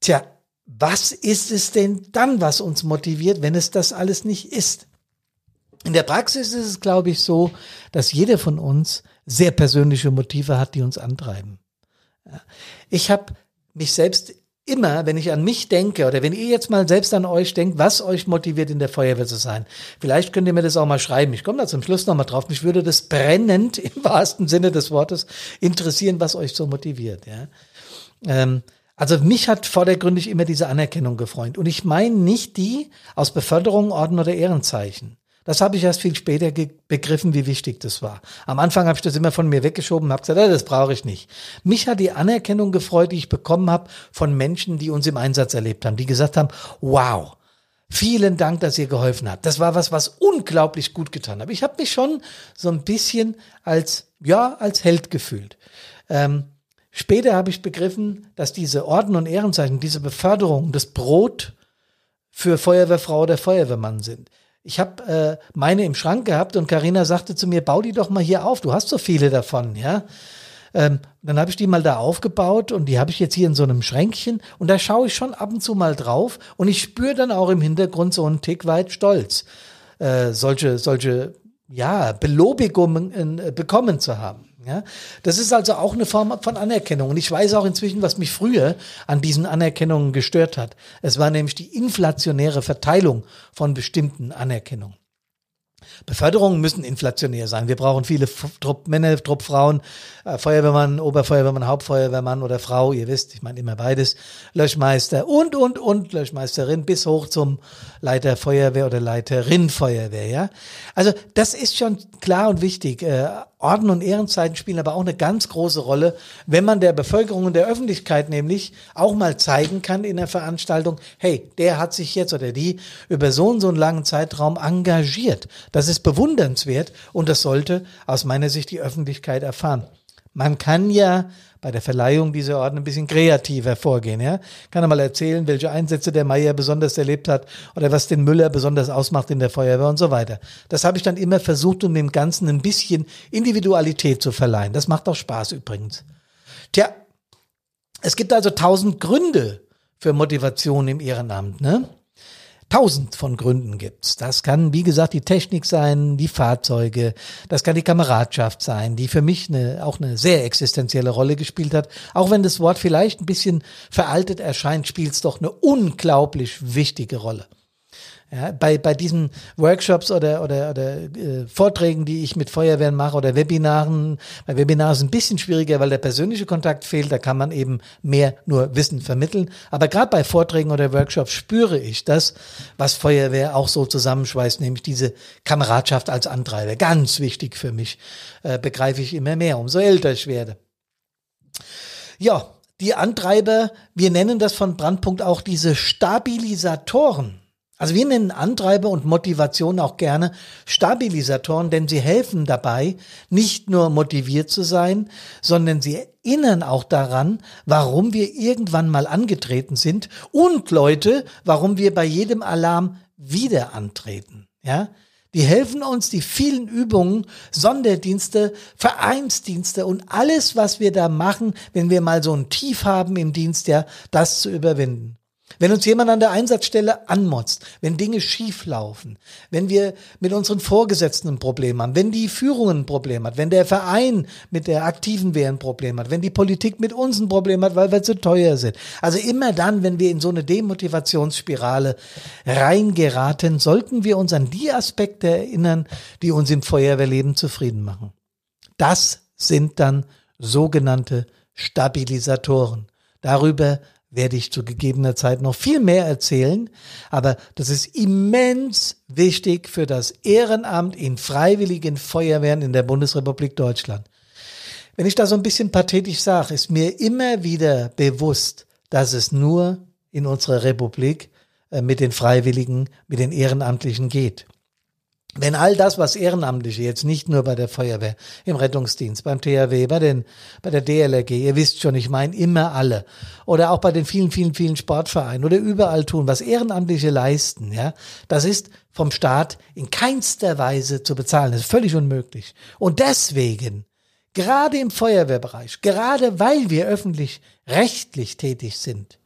tja, 0.00 0.22
was 0.66 1.12
ist 1.12 1.50
es 1.50 1.70
denn 1.70 2.06
dann, 2.12 2.40
was 2.40 2.60
uns 2.60 2.82
motiviert, 2.82 3.42
wenn 3.42 3.54
es 3.54 3.70
das 3.70 3.92
alles 3.92 4.24
nicht 4.24 4.52
ist? 4.52 4.86
In 5.84 5.92
der 5.92 6.02
Praxis 6.02 6.52
ist 6.52 6.66
es, 6.66 6.80
glaube 6.80 7.10
ich, 7.10 7.20
so, 7.20 7.50
dass 7.92 8.12
jeder 8.12 8.36
von 8.36 8.58
uns 8.58 9.02
sehr 9.24 9.50
persönliche 9.50 10.10
Motive 10.10 10.58
hat, 10.58 10.74
die 10.74 10.82
uns 10.82 10.98
antreiben. 10.98 11.58
Ich 12.90 13.10
habe 13.10 13.34
mich 13.74 13.92
selbst 13.92 14.34
immer, 14.68 15.06
wenn 15.06 15.16
ich 15.16 15.32
an 15.32 15.42
mich 15.42 15.68
denke 15.68 16.06
oder 16.06 16.22
wenn 16.22 16.32
ihr 16.32 16.46
jetzt 16.46 16.70
mal 16.70 16.86
selbst 16.86 17.14
an 17.14 17.24
euch 17.24 17.54
denkt, 17.54 17.78
was 17.78 18.02
euch 18.02 18.26
motiviert, 18.26 18.70
in 18.70 18.78
der 18.78 18.88
Feuerwehr 18.88 19.26
zu 19.26 19.36
sein. 19.36 19.66
Vielleicht 20.00 20.32
könnt 20.32 20.46
ihr 20.46 20.52
mir 20.52 20.62
das 20.62 20.76
auch 20.76 20.86
mal 20.86 20.98
schreiben. 20.98 21.32
Ich 21.32 21.44
komme 21.44 21.58
da 21.58 21.66
zum 21.66 21.82
Schluss 21.82 22.06
nochmal 22.06 22.26
drauf. 22.26 22.48
Mich 22.48 22.62
würde 22.62 22.82
das 22.82 23.02
brennend 23.02 23.78
im 23.78 24.04
wahrsten 24.04 24.48
Sinne 24.48 24.70
des 24.70 24.90
Wortes 24.90 25.26
interessieren, 25.60 26.20
was 26.20 26.36
euch 26.36 26.54
so 26.54 26.66
motiviert. 26.66 27.26
Ja? 27.26 27.48
Ähm, 28.26 28.62
also 28.96 29.18
mich 29.18 29.48
hat 29.48 29.64
vordergründig 29.64 30.28
immer 30.28 30.44
diese 30.44 30.66
Anerkennung 30.66 31.16
gefreut. 31.16 31.56
Und 31.56 31.66
ich 31.66 31.84
meine 31.84 32.16
nicht 32.16 32.56
die 32.56 32.90
aus 33.14 33.32
Beförderung, 33.32 33.92
Orden 33.92 34.18
oder 34.18 34.34
Ehrenzeichen. 34.34 35.17
Das 35.48 35.62
habe 35.62 35.78
ich 35.78 35.84
erst 35.84 36.02
viel 36.02 36.14
später 36.14 36.52
begriffen, 36.88 37.32
wie 37.32 37.46
wichtig 37.46 37.80
das 37.80 38.02
war. 38.02 38.20
Am 38.44 38.58
Anfang 38.58 38.86
habe 38.86 38.98
ich 38.98 39.02
das 39.02 39.16
immer 39.16 39.32
von 39.32 39.48
mir 39.48 39.62
weggeschoben 39.62 40.12
habe 40.12 40.20
gesagt, 40.20 40.38
das 40.38 40.62
brauche 40.62 40.92
ich 40.92 41.06
nicht. 41.06 41.30
Mich 41.64 41.88
hat 41.88 42.00
die 42.00 42.10
Anerkennung 42.10 42.70
gefreut, 42.70 43.12
die 43.12 43.16
ich 43.16 43.30
bekommen 43.30 43.70
habe 43.70 43.88
von 44.12 44.36
Menschen, 44.36 44.76
die 44.76 44.90
uns 44.90 45.06
im 45.06 45.16
Einsatz 45.16 45.54
erlebt 45.54 45.86
haben, 45.86 45.96
die 45.96 46.04
gesagt 46.04 46.36
haben, 46.36 46.48
wow, 46.82 47.34
Vielen 47.88 48.36
Dank, 48.36 48.60
dass 48.60 48.76
ihr 48.76 48.88
geholfen 48.88 49.30
habt. 49.30 49.46
Das 49.46 49.58
war 49.58 49.74
was, 49.74 49.90
was 49.90 50.08
unglaublich 50.08 50.92
gut 50.92 51.10
getan 51.10 51.40
hat. 51.40 51.48
Ich 51.48 51.62
habe 51.62 51.76
mich 51.78 51.90
schon 51.90 52.20
so 52.54 52.68
ein 52.68 52.84
bisschen 52.84 53.34
als, 53.62 54.08
ja, 54.22 54.56
als 54.60 54.84
Held 54.84 55.10
gefühlt. 55.10 55.56
Ähm, 56.10 56.44
später 56.90 57.34
habe 57.34 57.48
ich 57.48 57.62
begriffen, 57.62 58.26
dass 58.36 58.52
diese 58.52 58.86
Orden 58.86 59.16
und 59.16 59.24
Ehrenzeichen, 59.24 59.80
diese 59.80 60.00
Beförderung, 60.00 60.70
das 60.72 60.84
Brot 60.84 61.54
für 62.30 62.58
Feuerwehrfrau 62.58 63.22
oder 63.22 63.38
Feuerwehrmann 63.38 64.00
sind 64.00 64.28
ich 64.68 64.78
habe 64.78 65.02
äh, 65.04 65.44
meine 65.54 65.86
im 65.86 65.94
Schrank 65.94 66.26
gehabt 66.26 66.54
und 66.54 66.68
Karina 66.68 67.06
sagte 67.06 67.34
zu 67.34 67.46
mir, 67.46 67.62
bau 67.62 67.80
die 67.80 67.92
doch 67.92 68.10
mal 68.10 68.22
hier 68.22 68.44
auf, 68.44 68.60
du 68.60 68.74
hast 68.74 68.90
so 68.90 68.98
viele 68.98 69.30
davon, 69.30 69.74
ja. 69.76 70.04
Ähm, 70.74 71.00
dann 71.22 71.38
habe 71.38 71.48
ich 71.48 71.56
die 71.56 71.66
mal 71.66 71.82
da 71.82 71.96
aufgebaut 71.96 72.70
und 72.70 72.84
die 72.84 72.98
habe 72.98 73.10
ich 73.10 73.18
jetzt 73.18 73.34
hier 73.34 73.46
in 73.46 73.54
so 73.54 73.62
einem 73.62 73.80
Schränkchen 73.80 74.42
und 74.58 74.68
da 74.68 74.78
schaue 74.78 75.06
ich 75.06 75.14
schon 75.14 75.32
ab 75.32 75.50
und 75.50 75.62
zu 75.62 75.74
mal 75.74 75.96
drauf 75.96 76.38
und 76.58 76.68
ich 76.68 76.82
spüre 76.82 77.14
dann 77.14 77.32
auch 77.32 77.48
im 77.48 77.62
Hintergrund 77.62 78.12
so 78.12 78.26
einen 78.26 78.42
Tick 78.42 78.66
weit 78.66 78.92
Stolz, 78.92 79.46
äh, 80.00 80.32
solche, 80.32 80.76
solche, 80.76 81.32
ja, 81.70 82.12
Belobigungen 82.12 83.38
äh, 83.38 83.50
bekommen 83.50 84.00
zu 84.00 84.18
haben. 84.18 84.47
Ja, 84.68 84.84
das 85.22 85.38
ist 85.38 85.54
also 85.54 85.72
auch 85.74 85.94
eine 85.94 86.04
Form 86.04 86.38
von 86.42 86.58
Anerkennung. 86.58 87.08
Und 87.08 87.16
ich 87.16 87.30
weiß 87.30 87.54
auch 87.54 87.64
inzwischen, 87.64 88.02
was 88.02 88.18
mich 88.18 88.30
früher 88.30 88.74
an 89.06 89.22
diesen 89.22 89.46
Anerkennungen 89.46 90.12
gestört 90.12 90.58
hat. 90.58 90.76
Es 91.00 91.18
war 91.18 91.30
nämlich 91.30 91.54
die 91.54 91.74
inflationäre 91.74 92.60
Verteilung 92.60 93.24
von 93.54 93.72
bestimmten 93.72 94.30
Anerkennungen. 94.30 94.98
Beförderungen 96.06 96.60
müssen 96.60 96.84
inflationär 96.84 97.48
sein. 97.48 97.68
Wir 97.68 97.76
brauchen 97.76 98.04
viele 98.04 98.28
Truppmänner, 98.60 99.16
Truppfrauen, 99.16 99.80
äh, 100.24 100.38
Feuerwehrmann, 100.38 101.00
Oberfeuerwehrmann, 101.00 101.66
Hauptfeuerwehrmann 101.66 102.42
oder 102.42 102.58
Frau, 102.58 102.92
ihr 102.92 103.08
wisst, 103.08 103.34
ich 103.34 103.42
meine 103.42 103.60
immer 103.60 103.76
beides, 103.76 104.16
Löschmeister 104.54 105.26
und, 105.26 105.54
und, 105.54 105.78
und, 105.78 106.12
Löschmeisterin 106.12 106.84
bis 106.84 107.06
hoch 107.06 107.28
zum 107.28 107.58
Leiter 108.00 108.36
Feuerwehr 108.36 108.86
oder 108.86 109.00
Leiterin 109.00 109.70
Feuerwehr, 109.70 110.26
ja. 110.26 110.50
Also 110.94 111.12
das 111.34 111.54
ist 111.54 111.76
schon 111.76 111.98
klar 112.20 112.48
und 112.48 112.60
wichtig. 112.60 113.02
Äh, 113.02 113.28
Orden 113.60 113.90
und 113.90 114.02
Ehrenzeiten 114.02 114.54
spielen 114.54 114.78
aber 114.78 114.94
auch 114.94 115.00
eine 115.00 115.14
ganz 115.14 115.48
große 115.48 115.80
Rolle, 115.80 116.16
wenn 116.46 116.64
man 116.64 116.78
der 116.78 116.92
Bevölkerung 116.92 117.44
und 117.44 117.56
der 117.56 117.66
Öffentlichkeit 117.66 118.28
nämlich 118.28 118.72
auch 118.94 119.14
mal 119.14 119.36
zeigen 119.36 119.82
kann 119.82 120.04
in 120.04 120.16
der 120.16 120.28
Veranstaltung, 120.28 121.00
hey, 121.18 121.50
der 121.58 121.78
hat 121.78 121.92
sich 121.92 122.14
jetzt 122.14 122.32
oder 122.32 122.52
die 122.52 122.78
über 123.08 123.32
so 123.32 123.48
und 123.48 123.60
so 123.60 123.68
einen 123.68 123.76
langen 123.76 124.04
Zeitraum 124.04 124.56
engagiert. 124.56 125.48
Das 125.72 125.88
ist 125.88 126.00
bewundernswert 126.00 126.92
und 127.12 127.28
das 127.28 127.42
sollte 127.42 127.84
aus 128.06 128.24
meiner 128.24 128.48
Sicht 128.48 128.70
die 128.70 128.80
Öffentlichkeit 128.80 129.42
erfahren. 129.42 129.84
Man 130.34 130.56
kann 130.58 130.90
ja 130.90 131.28
bei 131.60 131.70
der 131.70 131.82
Verleihung 131.82 132.32
dieser 132.32 132.58
Orden 132.58 132.78
ein 132.78 132.84
bisschen 132.84 133.06
kreativer 133.06 133.76
vorgehen. 133.76 134.20
Ja? 134.20 134.40
Kann 134.70 134.84
er 134.84 134.88
mal 134.88 135.00
erzählen, 135.00 135.46
welche 135.46 135.70
Einsätze 135.70 136.12
der 136.12 136.24
Meier 136.24 136.54
besonders 136.54 136.98
erlebt 136.98 137.28
hat 137.28 137.46
oder 137.74 137.90
was 137.90 138.06
den 138.06 138.24
Müller 138.24 138.48
besonders 138.50 138.90
ausmacht 138.90 139.30
in 139.30 139.38
der 139.38 139.50
Feuerwehr 139.50 139.88
und 139.88 139.98
so 139.98 140.10
weiter. 140.10 140.40
Das 140.68 140.84
habe 140.84 140.96
ich 140.96 141.02
dann 141.02 141.16
immer 141.16 141.40
versucht, 141.40 141.84
um 141.84 141.94
dem 141.94 142.12
Ganzen 142.12 142.48
ein 142.48 142.60
bisschen 142.60 143.06
Individualität 143.30 144.22
zu 144.22 144.32
verleihen. 144.32 144.72
Das 144.72 144.88
macht 144.88 145.08
auch 145.08 145.16
Spaß 145.16 145.52
übrigens. 145.52 146.04
Tja, 146.72 146.90
es 148.00 148.16
gibt 148.16 148.32
also 148.32 148.50
tausend 148.50 149.00
Gründe 149.00 149.62
für 149.98 150.12
Motivation 150.12 150.86
im 150.88 151.00
Ehrenamt. 151.00 151.60
Ne? 151.60 151.88
Tausend 152.70 153.16
von 153.16 153.38
Gründen 153.38 153.78
gibt's. 153.78 154.16
Das 154.16 154.42
kann, 154.42 154.74
wie 154.74 154.82
gesagt, 154.82 155.14
die 155.14 155.22
Technik 155.22 155.64
sein, 155.64 156.18
die 156.18 156.28
Fahrzeuge, 156.28 157.14
das 157.48 157.64
kann 157.64 157.74
die 157.74 157.82
Kameradschaft 157.82 158.62
sein, 158.62 158.94
die 158.94 159.08
für 159.08 159.22
mich 159.22 159.48
eine, 159.48 159.86
auch 159.86 160.00
eine 160.00 160.18
sehr 160.18 160.44
existenzielle 160.44 161.08
Rolle 161.08 161.36
gespielt 161.36 161.72
hat. 161.72 161.88
Auch 162.12 162.30
wenn 162.30 162.42
das 162.42 162.60
Wort 162.60 162.78
vielleicht 162.78 163.22
ein 163.22 163.26
bisschen 163.26 163.64
veraltet 163.90 164.38
erscheint, 164.38 164.86
spielt 164.86 165.12
es 165.12 165.22
doch 165.22 165.40
eine 165.40 165.50
unglaublich 165.50 166.74
wichtige 166.74 167.16
Rolle. 167.16 167.46
Ja, 168.30 168.52
bei, 168.52 168.76
bei 168.76 168.92
diesen 168.92 169.30
Workshops 169.56 170.10
oder, 170.10 170.42
oder, 170.42 170.70
oder 170.70 170.96
äh, 170.98 171.46
Vorträgen, 171.46 172.04
die 172.04 172.22
ich 172.22 172.36
mit 172.36 172.50
Feuerwehren 172.50 172.94
mache 172.94 173.16
oder 173.16 173.34
Webinaren, 173.34 174.18
bei 174.46 174.54
Webinaren 174.58 174.92
ist 174.92 174.98
es 174.98 175.04
ein 175.04 175.10
bisschen 175.10 175.38
schwieriger, 175.38 175.80
weil 175.80 175.88
der 175.88 175.96
persönliche 175.96 176.44
Kontakt 176.44 176.84
fehlt, 176.84 177.10
da 177.10 177.16
kann 177.16 177.38
man 177.38 177.52
eben 177.52 177.80
mehr 178.02 178.34
nur 178.44 178.76
Wissen 178.76 179.00
vermitteln. 179.00 179.50
Aber 179.70 179.88
gerade 179.88 180.10
bei 180.10 180.24
Vorträgen 180.24 180.70
oder 180.70 180.92
Workshops 180.92 181.32
spüre 181.32 181.78
ich 181.78 182.04
das, 182.04 182.34
was 182.76 182.92
Feuerwehr 182.92 183.56
auch 183.56 183.68
so 183.68 183.86
zusammenschweißt, 183.86 184.60
nämlich 184.60 184.82
diese 184.82 185.14
Kameradschaft 185.44 186.10
als 186.10 186.26
Antreiber. 186.26 186.76
Ganz 186.76 187.20
wichtig 187.20 187.56
für 187.56 187.72
mich, 187.72 187.98
äh, 188.42 188.58
begreife 188.58 189.00
ich 189.00 189.14
immer 189.14 189.36
mehr, 189.36 189.58
umso 189.58 189.78
älter 189.78 190.12
ich 190.12 190.26
werde. 190.26 190.58
Ja, 192.18 192.46
die 192.82 192.94
Antreiber, 192.94 193.72
wir 193.94 194.10
nennen 194.10 194.38
das 194.38 194.52
von 194.52 194.76
Brandpunkt 194.76 195.22
auch 195.22 195.40
diese 195.40 195.74
Stabilisatoren. 195.74 197.40
Also 197.78 197.94
wir 197.94 198.06
nennen 198.06 198.32
Antreiber 198.32 198.88
und 198.88 199.04
Motivation 199.04 199.78
auch 199.78 199.96
gerne 199.96 200.32
Stabilisatoren, 200.66 201.70
denn 201.70 201.86
sie 201.86 202.00
helfen 202.00 202.44
dabei, 202.44 202.96
nicht 203.30 203.70
nur 203.70 203.88
motiviert 203.88 204.50
zu 204.50 204.64
sein, 204.64 205.08
sondern 205.42 205.80
sie 205.80 205.96
erinnern 206.24 206.64
auch 206.64 206.82
daran, 206.82 207.38
warum 207.66 208.12
wir 208.12 208.34
irgendwann 208.34 208.88
mal 208.88 209.06
angetreten 209.06 209.76
sind 209.76 210.08
und 210.32 210.72
Leute, 210.72 211.24
warum 211.44 211.78
wir 211.78 211.94
bei 211.94 212.04
jedem 212.04 212.42
Alarm 212.42 212.96
wieder 213.16 213.74
antreten. 213.74 214.48
Ja? 214.64 214.88
Die 215.34 215.42
helfen 215.42 215.84
uns, 215.84 216.10
die 216.10 216.22
vielen 216.22 216.66
Übungen, 216.66 217.26
Sonderdienste, 217.52 218.54
Vereinsdienste 218.76 219.86
und 219.86 220.04
alles, 220.08 220.56
was 220.56 220.80
wir 220.80 220.90
da 220.90 221.08
machen, 221.08 221.54
wenn 221.74 221.90
wir 221.90 222.00
mal 222.00 222.24
so 222.24 222.34
ein 222.34 222.48
Tief 222.48 222.84
haben 222.84 223.16
im 223.16 223.32
Dienst, 223.32 223.68
ja, 223.68 223.84
das 224.10 224.40
zu 224.40 224.50
überwinden. 224.50 225.17
Wenn 225.58 225.72
uns 225.72 225.84
jemand 225.84 226.10
an 226.10 226.20
der 226.20 226.30
Einsatzstelle 226.30 227.08
anmotzt, 227.08 227.64
wenn 227.80 227.96
Dinge 227.96 228.20
schief 228.20 228.64
laufen, 228.64 229.18
wenn 229.50 229.68
wir 229.68 229.94
mit 230.20 230.32
unseren 230.32 230.60
Vorgesetzten 230.60 231.28
ein 231.28 231.38
Problem 231.38 231.82
haben, 231.82 231.96
wenn 231.96 232.12
die 232.12 232.28
Führung 232.28 232.70
ein 232.70 232.86
Problem 232.86 233.26
hat, 233.26 233.36
wenn 233.36 233.50
der 233.50 233.64
Verein 233.64 234.26
mit 234.50 234.66
der 234.66 234.84
aktiven 234.84 235.34
Wehr 235.34 235.48
ein 235.48 235.58
Problem 235.58 235.98
hat, 235.98 236.10
wenn 236.10 236.20
die 236.20 236.30
Politik 236.30 236.78
mit 236.78 236.92
uns 236.92 237.18
ein 237.18 237.28
Problem 237.28 237.64
hat, 237.64 237.74
weil 237.74 237.90
wir 237.90 238.02
zu 238.02 238.14
teuer 238.14 238.56
sind. 238.56 238.76
Also 239.02 239.18
immer 239.18 239.52
dann, 239.52 239.82
wenn 239.82 239.98
wir 239.98 240.10
in 240.10 240.20
so 240.20 240.28
eine 240.28 240.44
Demotivationsspirale 240.44 241.96
reingeraten, 242.46 243.58
sollten 243.58 244.04
wir 244.04 244.16
uns 244.16 244.32
an 244.32 244.50
die 244.50 244.72
Aspekte 244.72 245.28
erinnern, 245.28 245.86
die 246.22 246.30
uns 246.30 246.50
im 246.50 246.62
Feuerwehrleben 246.62 247.34
zufrieden 247.34 247.82
machen. 247.82 248.12
Das 248.76 249.22
sind 249.34 249.80
dann 249.80 250.06
sogenannte 250.38 251.26
Stabilisatoren. 251.52 252.86
Darüber 253.20 253.80
werde 254.10 254.36
ich 254.36 254.52
zu 254.52 254.64
gegebener 254.64 255.14
Zeit 255.14 255.42
noch 255.42 255.54
viel 255.54 255.80
mehr 255.80 256.06
erzählen, 256.06 256.70
aber 257.10 257.36
das 257.54 257.68
ist 257.68 257.94
immens 257.94 258.96
wichtig 259.06 259.68
für 259.68 259.86
das 259.86 260.10
Ehrenamt 260.10 260.96
in 260.96 261.18
freiwilligen 261.18 261.96
Feuerwehren 261.96 262.62
in 262.62 262.72
der 262.72 262.82
Bundesrepublik 262.82 263.54
Deutschland. 263.54 264.08
Wenn 264.96 265.06
ich 265.06 265.14
da 265.14 265.26
so 265.26 265.36
ein 265.36 265.44
bisschen 265.44 265.70
pathetisch 265.70 266.20
sage, 266.20 266.54
ist 266.54 266.70
mir 266.70 266.98
immer 266.98 267.44
wieder 267.44 267.90
bewusst, 267.90 268.66
dass 268.90 269.12
es 269.12 269.30
nur 269.30 269.78
in 270.10 270.26
unserer 270.26 270.64
Republik 270.64 271.30
äh, 271.70 271.82
mit 271.82 272.00
den 272.00 272.10
Freiwilligen, 272.10 272.88
mit 273.06 273.20
den 273.20 273.30
Ehrenamtlichen 273.30 274.08
geht. 274.08 274.46
Wenn 275.34 275.54
all 275.54 275.76
das, 275.76 275.98
was 275.98 276.16
Ehrenamtliche 276.16 276.82
jetzt 276.82 277.04
nicht 277.04 277.28
nur 277.28 277.42
bei 277.44 277.54
der 277.54 277.68
Feuerwehr, 277.68 278.16
im 278.44 278.56
Rettungsdienst, 278.56 279.24
beim 279.24 279.40
THW, 279.40 279.86
bei 279.86 279.98
den, 279.98 280.24
bei 280.62 280.70
der 280.70 280.80
DLRG, 280.80 281.30
ihr 281.30 281.54
wisst 281.54 281.80
schon, 281.80 281.94
ich 281.94 282.08
meine 282.08 282.34
immer 282.34 282.72
alle, 282.72 283.04
oder 283.44 283.70
auch 283.70 283.78
bei 283.78 283.92
den 283.92 284.06
vielen, 284.06 284.30
vielen, 284.30 284.54
vielen 284.54 284.76
Sportvereinen 284.76 285.44
oder 285.44 285.58
überall 285.58 286.04
tun, 286.04 286.26
was 286.26 286.40
Ehrenamtliche 286.40 287.10
leisten, 287.10 287.72
ja, 287.72 287.92
das 288.26 288.44
ist 288.44 288.70
vom 288.90 289.10
Staat 289.10 289.58
in 289.74 289.90
keinster 289.90 290.58
Weise 290.58 291.02
zu 291.02 291.14
bezahlen. 291.14 291.52
Das 291.52 291.60
ist 291.60 291.70
völlig 291.70 291.94
unmöglich. 291.94 292.54
Und 292.78 292.98
deswegen, 292.98 293.84
gerade 294.34 294.78
im 294.78 294.90
Feuerwehrbereich, 294.90 295.82
gerade 295.82 296.40
weil 296.40 296.70
wir 296.70 296.86
öffentlich 296.86 297.40
rechtlich 297.68 298.38
tätig 298.38 298.78
sind, 298.78 299.18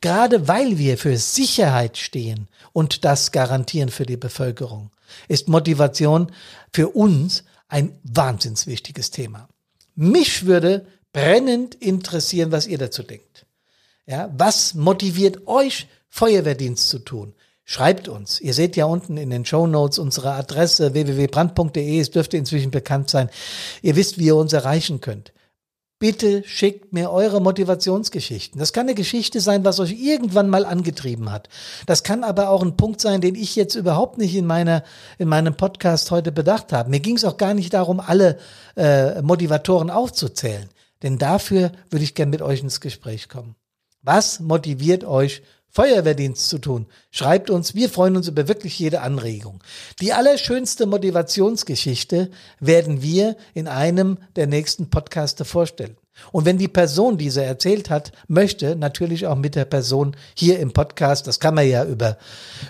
gerade 0.00 0.48
weil 0.48 0.78
wir 0.78 0.98
für 0.98 1.16
Sicherheit 1.18 1.98
stehen 1.98 2.48
und 2.76 3.06
das 3.06 3.32
garantieren 3.32 3.88
für 3.88 4.04
die 4.04 4.18
Bevölkerung, 4.18 4.90
ist 5.28 5.48
Motivation 5.48 6.30
für 6.74 6.90
uns 6.90 7.42
ein 7.68 7.98
wahnsinns 8.02 8.66
wichtiges 8.66 9.10
Thema. 9.10 9.48
Mich 9.94 10.44
würde 10.44 10.86
brennend 11.10 11.74
interessieren, 11.76 12.52
was 12.52 12.66
ihr 12.66 12.76
dazu 12.76 13.02
denkt. 13.02 13.46
Ja, 14.04 14.30
was 14.36 14.74
motiviert 14.74 15.46
euch, 15.46 15.86
Feuerwehrdienst 16.10 16.90
zu 16.90 16.98
tun? 16.98 17.32
Schreibt 17.64 18.08
uns. 18.08 18.42
Ihr 18.42 18.52
seht 18.52 18.76
ja 18.76 18.84
unten 18.84 19.16
in 19.16 19.30
den 19.30 19.46
Show 19.46 19.66
Notes 19.66 19.98
unsere 19.98 20.32
Adresse 20.32 20.92
www.brand.de. 20.92 21.98
Es 21.98 22.10
dürfte 22.10 22.36
inzwischen 22.36 22.70
bekannt 22.70 23.08
sein. 23.08 23.30
Ihr 23.80 23.96
wisst, 23.96 24.18
wie 24.18 24.26
ihr 24.26 24.36
uns 24.36 24.52
erreichen 24.52 25.00
könnt. 25.00 25.32
Bitte 25.98 26.42
schickt 26.44 26.92
mir 26.92 27.10
eure 27.10 27.40
Motivationsgeschichten. 27.40 28.58
Das 28.58 28.74
kann 28.74 28.86
eine 28.86 28.94
Geschichte 28.94 29.40
sein, 29.40 29.64
was 29.64 29.80
euch 29.80 29.92
irgendwann 29.92 30.50
mal 30.50 30.66
angetrieben 30.66 31.32
hat. 31.32 31.48
Das 31.86 32.02
kann 32.02 32.22
aber 32.22 32.50
auch 32.50 32.62
ein 32.62 32.76
Punkt 32.76 33.00
sein, 33.00 33.22
den 33.22 33.34
ich 33.34 33.56
jetzt 33.56 33.76
überhaupt 33.76 34.18
nicht 34.18 34.34
in 34.34 34.44
meiner 34.44 34.84
in 35.16 35.28
meinem 35.28 35.56
Podcast 35.56 36.10
heute 36.10 36.32
bedacht 36.32 36.74
habe. 36.74 36.90
Mir 36.90 37.00
ging 37.00 37.16
es 37.16 37.24
auch 37.24 37.38
gar 37.38 37.54
nicht 37.54 37.72
darum, 37.72 38.00
alle 38.00 38.38
äh, 38.76 39.22
Motivatoren 39.22 39.88
aufzuzählen, 39.88 40.68
denn 41.02 41.16
dafür 41.16 41.72
würde 41.88 42.04
ich 42.04 42.14
gern 42.14 42.28
mit 42.28 42.42
euch 42.42 42.60
ins 42.60 42.82
Gespräch 42.82 43.30
kommen. 43.30 43.56
Was 44.02 44.40
motiviert 44.40 45.02
euch 45.02 45.42
Feuerwehrdienst 45.76 46.48
zu 46.48 46.56
tun. 46.56 46.86
Schreibt 47.10 47.50
uns, 47.50 47.74
wir 47.74 47.90
freuen 47.90 48.16
uns 48.16 48.28
über 48.28 48.48
wirklich 48.48 48.78
jede 48.78 49.02
Anregung. 49.02 49.62
Die 50.00 50.14
allerschönste 50.14 50.86
Motivationsgeschichte 50.86 52.30
werden 52.60 53.02
wir 53.02 53.36
in 53.52 53.68
einem 53.68 54.16
der 54.36 54.46
nächsten 54.46 54.88
Podcaste 54.88 55.44
vorstellen. 55.44 55.98
Und 56.32 56.46
wenn 56.46 56.56
die 56.56 56.66
Person, 56.66 57.18
die 57.18 57.28
sie 57.28 57.44
erzählt 57.44 57.90
hat, 57.90 58.12
möchte, 58.26 58.74
natürlich 58.74 59.26
auch 59.26 59.36
mit 59.36 59.54
der 59.54 59.66
Person 59.66 60.16
hier 60.34 60.60
im 60.60 60.72
Podcast, 60.72 61.26
das 61.26 61.40
kann 61.40 61.54
man 61.54 61.68
ja 61.68 61.84
über, 61.84 62.16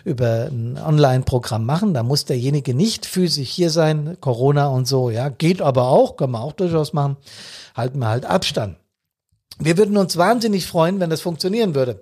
über 0.04 0.48
ein 0.50 0.76
Online-Programm 0.76 1.64
machen, 1.64 1.94
da 1.94 2.02
muss 2.02 2.25
derjenige 2.25 2.75
nicht 2.75 3.06
physisch 3.06 3.50
hier 3.50 3.70
sein, 3.70 4.16
Corona 4.20 4.66
und 4.66 4.88
so, 4.88 5.10
ja, 5.10 5.28
geht 5.28 5.62
aber 5.62 5.90
auch, 5.90 6.16
kann 6.16 6.32
man 6.32 6.42
auch 6.42 6.54
durchaus 6.54 6.92
machen, 6.92 7.18
halten 7.76 8.00
wir 8.00 8.08
halt 8.08 8.25
Abstand. 8.25 8.78
Wir 9.60 9.78
würden 9.78 9.96
uns 9.96 10.16
wahnsinnig 10.16 10.66
freuen, 10.66 10.98
wenn 10.98 11.10
das 11.10 11.20
funktionieren 11.20 11.76
würde. 11.76 12.00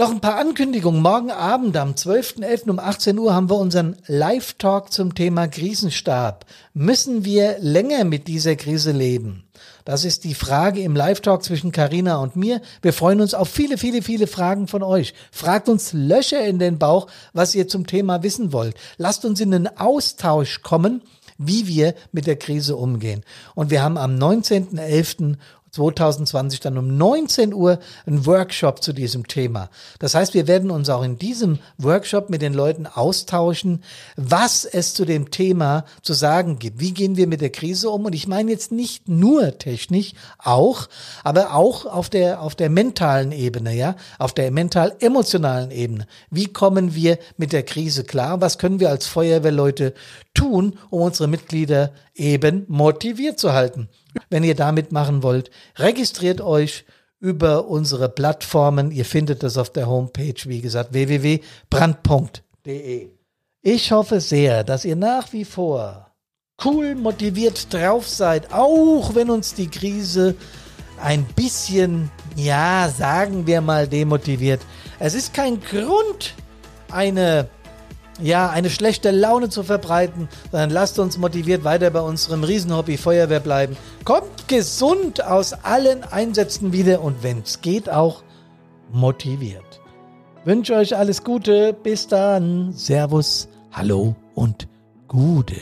Noch 0.00 0.12
ein 0.12 0.22
paar 0.22 0.38
Ankündigungen. 0.38 1.02
Morgen 1.02 1.30
Abend 1.30 1.76
am 1.76 1.90
12.11. 1.90 2.70
um 2.70 2.78
18 2.78 3.18
Uhr 3.18 3.34
haben 3.34 3.50
wir 3.50 3.56
unseren 3.56 3.96
Live-Talk 4.06 4.90
zum 4.90 5.14
Thema 5.14 5.46
Krisenstab. 5.46 6.46
Müssen 6.72 7.26
wir 7.26 7.58
länger 7.58 8.06
mit 8.06 8.26
dieser 8.26 8.56
Krise 8.56 8.92
leben? 8.92 9.44
Das 9.84 10.06
ist 10.06 10.24
die 10.24 10.32
Frage 10.32 10.80
im 10.80 10.96
Live-Talk 10.96 11.44
zwischen 11.44 11.70
Karina 11.70 12.16
und 12.16 12.34
mir. 12.34 12.62
Wir 12.80 12.94
freuen 12.94 13.20
uns 13.20 13.34
auf 13.34 13.50
viele, 13.50 13.76
viele, 13.76 14.00
viele 14.00 14.26
Fragen 14.26 14.68
von 14.68 14.82
euch. 14.82 15.12
Fragt 15.32 15.68
uns 15.68 15.92
Löcher 15.92 16.46
in 16.46 16.58
den 16.58 16.78
Bauch, 16.78 17.06
was 17.34 17.54
ihr 17.54 17.68
zum 17.68 17.86
Thema 17.86 18.22
wissen 18.22 18.54
wollt. 18.54 18.76
Lasst 18.96 19.26
uns 19.26 19.38
in 19.38 19.50
den 19.50 19.68
Austausch 19.76 20.62
kommen 20.62 21.02
wie 21.42 21.66
wir 21.66 21.94
mit 22.12 22.26
der 22.26 22.36
Krise 22.36 22.76
umgehen. 22.76 23.24
Und 23.54 23.70
wir 23.70 23.82
haben 23.82 23.96
am 23.96 24.16
19.11. 24.16 25.36
2020 25.70 26.60
dann 26.60 26.78
um 26.78 26.96
19 26.96 27.54
Uhr 27.54 27.78
ein 28.06 28.26
Workshop 28.26 28.82
zu 28.82 28.92
diesem 28.92 29.26
Thema. 29.26 29.70
Das 29.98 30.14
heißt, 30.14 30.34
wir 30.34 30.46
werden 30.46 30.70
uns 30.70 30.88
auch 30.88 31.02
in 31.02 31.18
diesem 31.18 31.58
Workshop 31.78 32.30
mit 32.30 32.42
den 32.42 32.54
Leuten 32.54 32.86
austauschen, 32.86 33.82
was 34.16 34.64
es 34.64 34.94
zu 34.94 35.04
dem 35.04 35.30
Thema 35.30 35.84
zu 36.02 36.12
sagen 36.12 36.58
gibt. 36.58 36.80
Wie 36.80 36.92
gehen 36.92 37.16
wir 37.16 37.26
mit 37.26 37.40
der 37.40 37.50
Krise 37.50 37.90
um? 37.90 38.04
Und 38.04 38.14
ich 38.14 38.26
meine 38.26 38.50
jetzt 38.50 38.72
nicht 38.72 39.08
nur 39.08 39.58
technisch, 39.58 40.12
auch, 40.38 40.88
aber 41.24 41.54
auch 41.54 41.86
auf 41.86 42.08
der, 42.08 42.42
auf 42.42 42.54
der 42.54 42.70
mentalen 42.70 43.32
Ebene, 43.32 43.74
ja, 43.74 43.96
auf 44.18 44.32
der 44.32 44.50
mental-emotionalen 44.50 45.70
Ebene. 45.70 46.06
Wie 46.30 46.46
kommen 46.46 46.94
wir 46.94 47.18
mit 47.36 47.52
der 47.52 47.62
Krise 47.62 48.04
klar? 48.04 48.40
Was 48.40 48.58
können 48.58 48.80
wir 48.80 48.90
als 48.90 49.06
Feuerwehrleute 49.06 49.94
tun, 50.34 50.78
um 50.90 51.02
unsere 51.02 51.28
Mitglieder 51.28 51.92
eben 52.14 52.64
motiviert 52.68 53.38
zu 53.38 53.52
halten? 53.52 53.88
Wenn 54.28 54.44
ihr 54.44 54.54
damit 54.54 54.92
machen 54.92 55.22
wollt, 55.22 55.50
registriert 55.76 56.40
euch 56.40 56.84
über 57.20 57.66
unsere 57.66 58.08
Plattformen. 58.08 58.90
Ihr 58.90 59.04
findet 59.04 59.42
das 59.42 59.58
auf 59.58 59.70
der 59.70 59.88
Homepage, 59.88 60.34
wie 60.44 60.60
gesagt, 60.60 60.92
www.brand.de. 60.92 63.08
Ich 63.62 63.92
hoffe 63.92 64.20
sehr, 64.20 64.64
dass 64.64 64.84
ihr 64.84 64.96
nach 64.96 65.32
wie 65.32 65.44
vor 65.44 66.06
cool 66.64 66.94
motiviert 66.94 67.72
drauf 67.72 68.08
seid, 68.08 68.52
auch 68.52 69.14
wenn 69.14 69.30
uns 69.30 69.54
die 69.54 69.68
Krise 69.68 70.34
ein 71.02 71.24
bisschen, 71.24 72.10
ja, 72.36 72.92
sagen 72.94 73.46
wir 73.46 73.60
mal, 73.60 73.88
demotiviert. 73.88 74.60
Es 74.98 75.14
ist 75.14 75.32
kein 75.32 75.60
Grund, 75.60 76.34
eine 76.90 77.48
ja, 78.22 78.50
eine 78.50 78.70
schlechte 78.70 79.10
Laune 79.10 79.48
zu 79.48 79.62
verbreiten, 79.62 80.28
sondern 80.50 80.70
lasst 80.70 80.98
uns 80.98 81.18
motiviert 81.18 81.64
weiter 81.64 81.90
bei 81.90 82.00
unserem 82.00 82.44
Riesenhobby 82.44 82.96
Feuerwehr 82.96 83.40
bleiben. 83.40 83.76
Kommt 84.04 84.48
gesund 84.48 85.24
aus 85.24 85.52
allen 85.52 86.02
Einsätzen 86.04 86.72
wieder 86.72 87.02
und 87.02 87.22
wenn 87.22 87.40
es 87.40 87.60
geht 87.60 87.90
auch 87.90 88.22
motiviert. 88.92 89.80
Wünsche 90.44 90.74
euch 90.74 90.96
alles 90.96 91.22
Gute, 91.22 91.72
bis 91.72 92.06
dann, 92.08 92.72
Servus, 92.72 93.48
Hallo 93.72 94.16
und 94.34 94.68
Gude. 95.06 95.60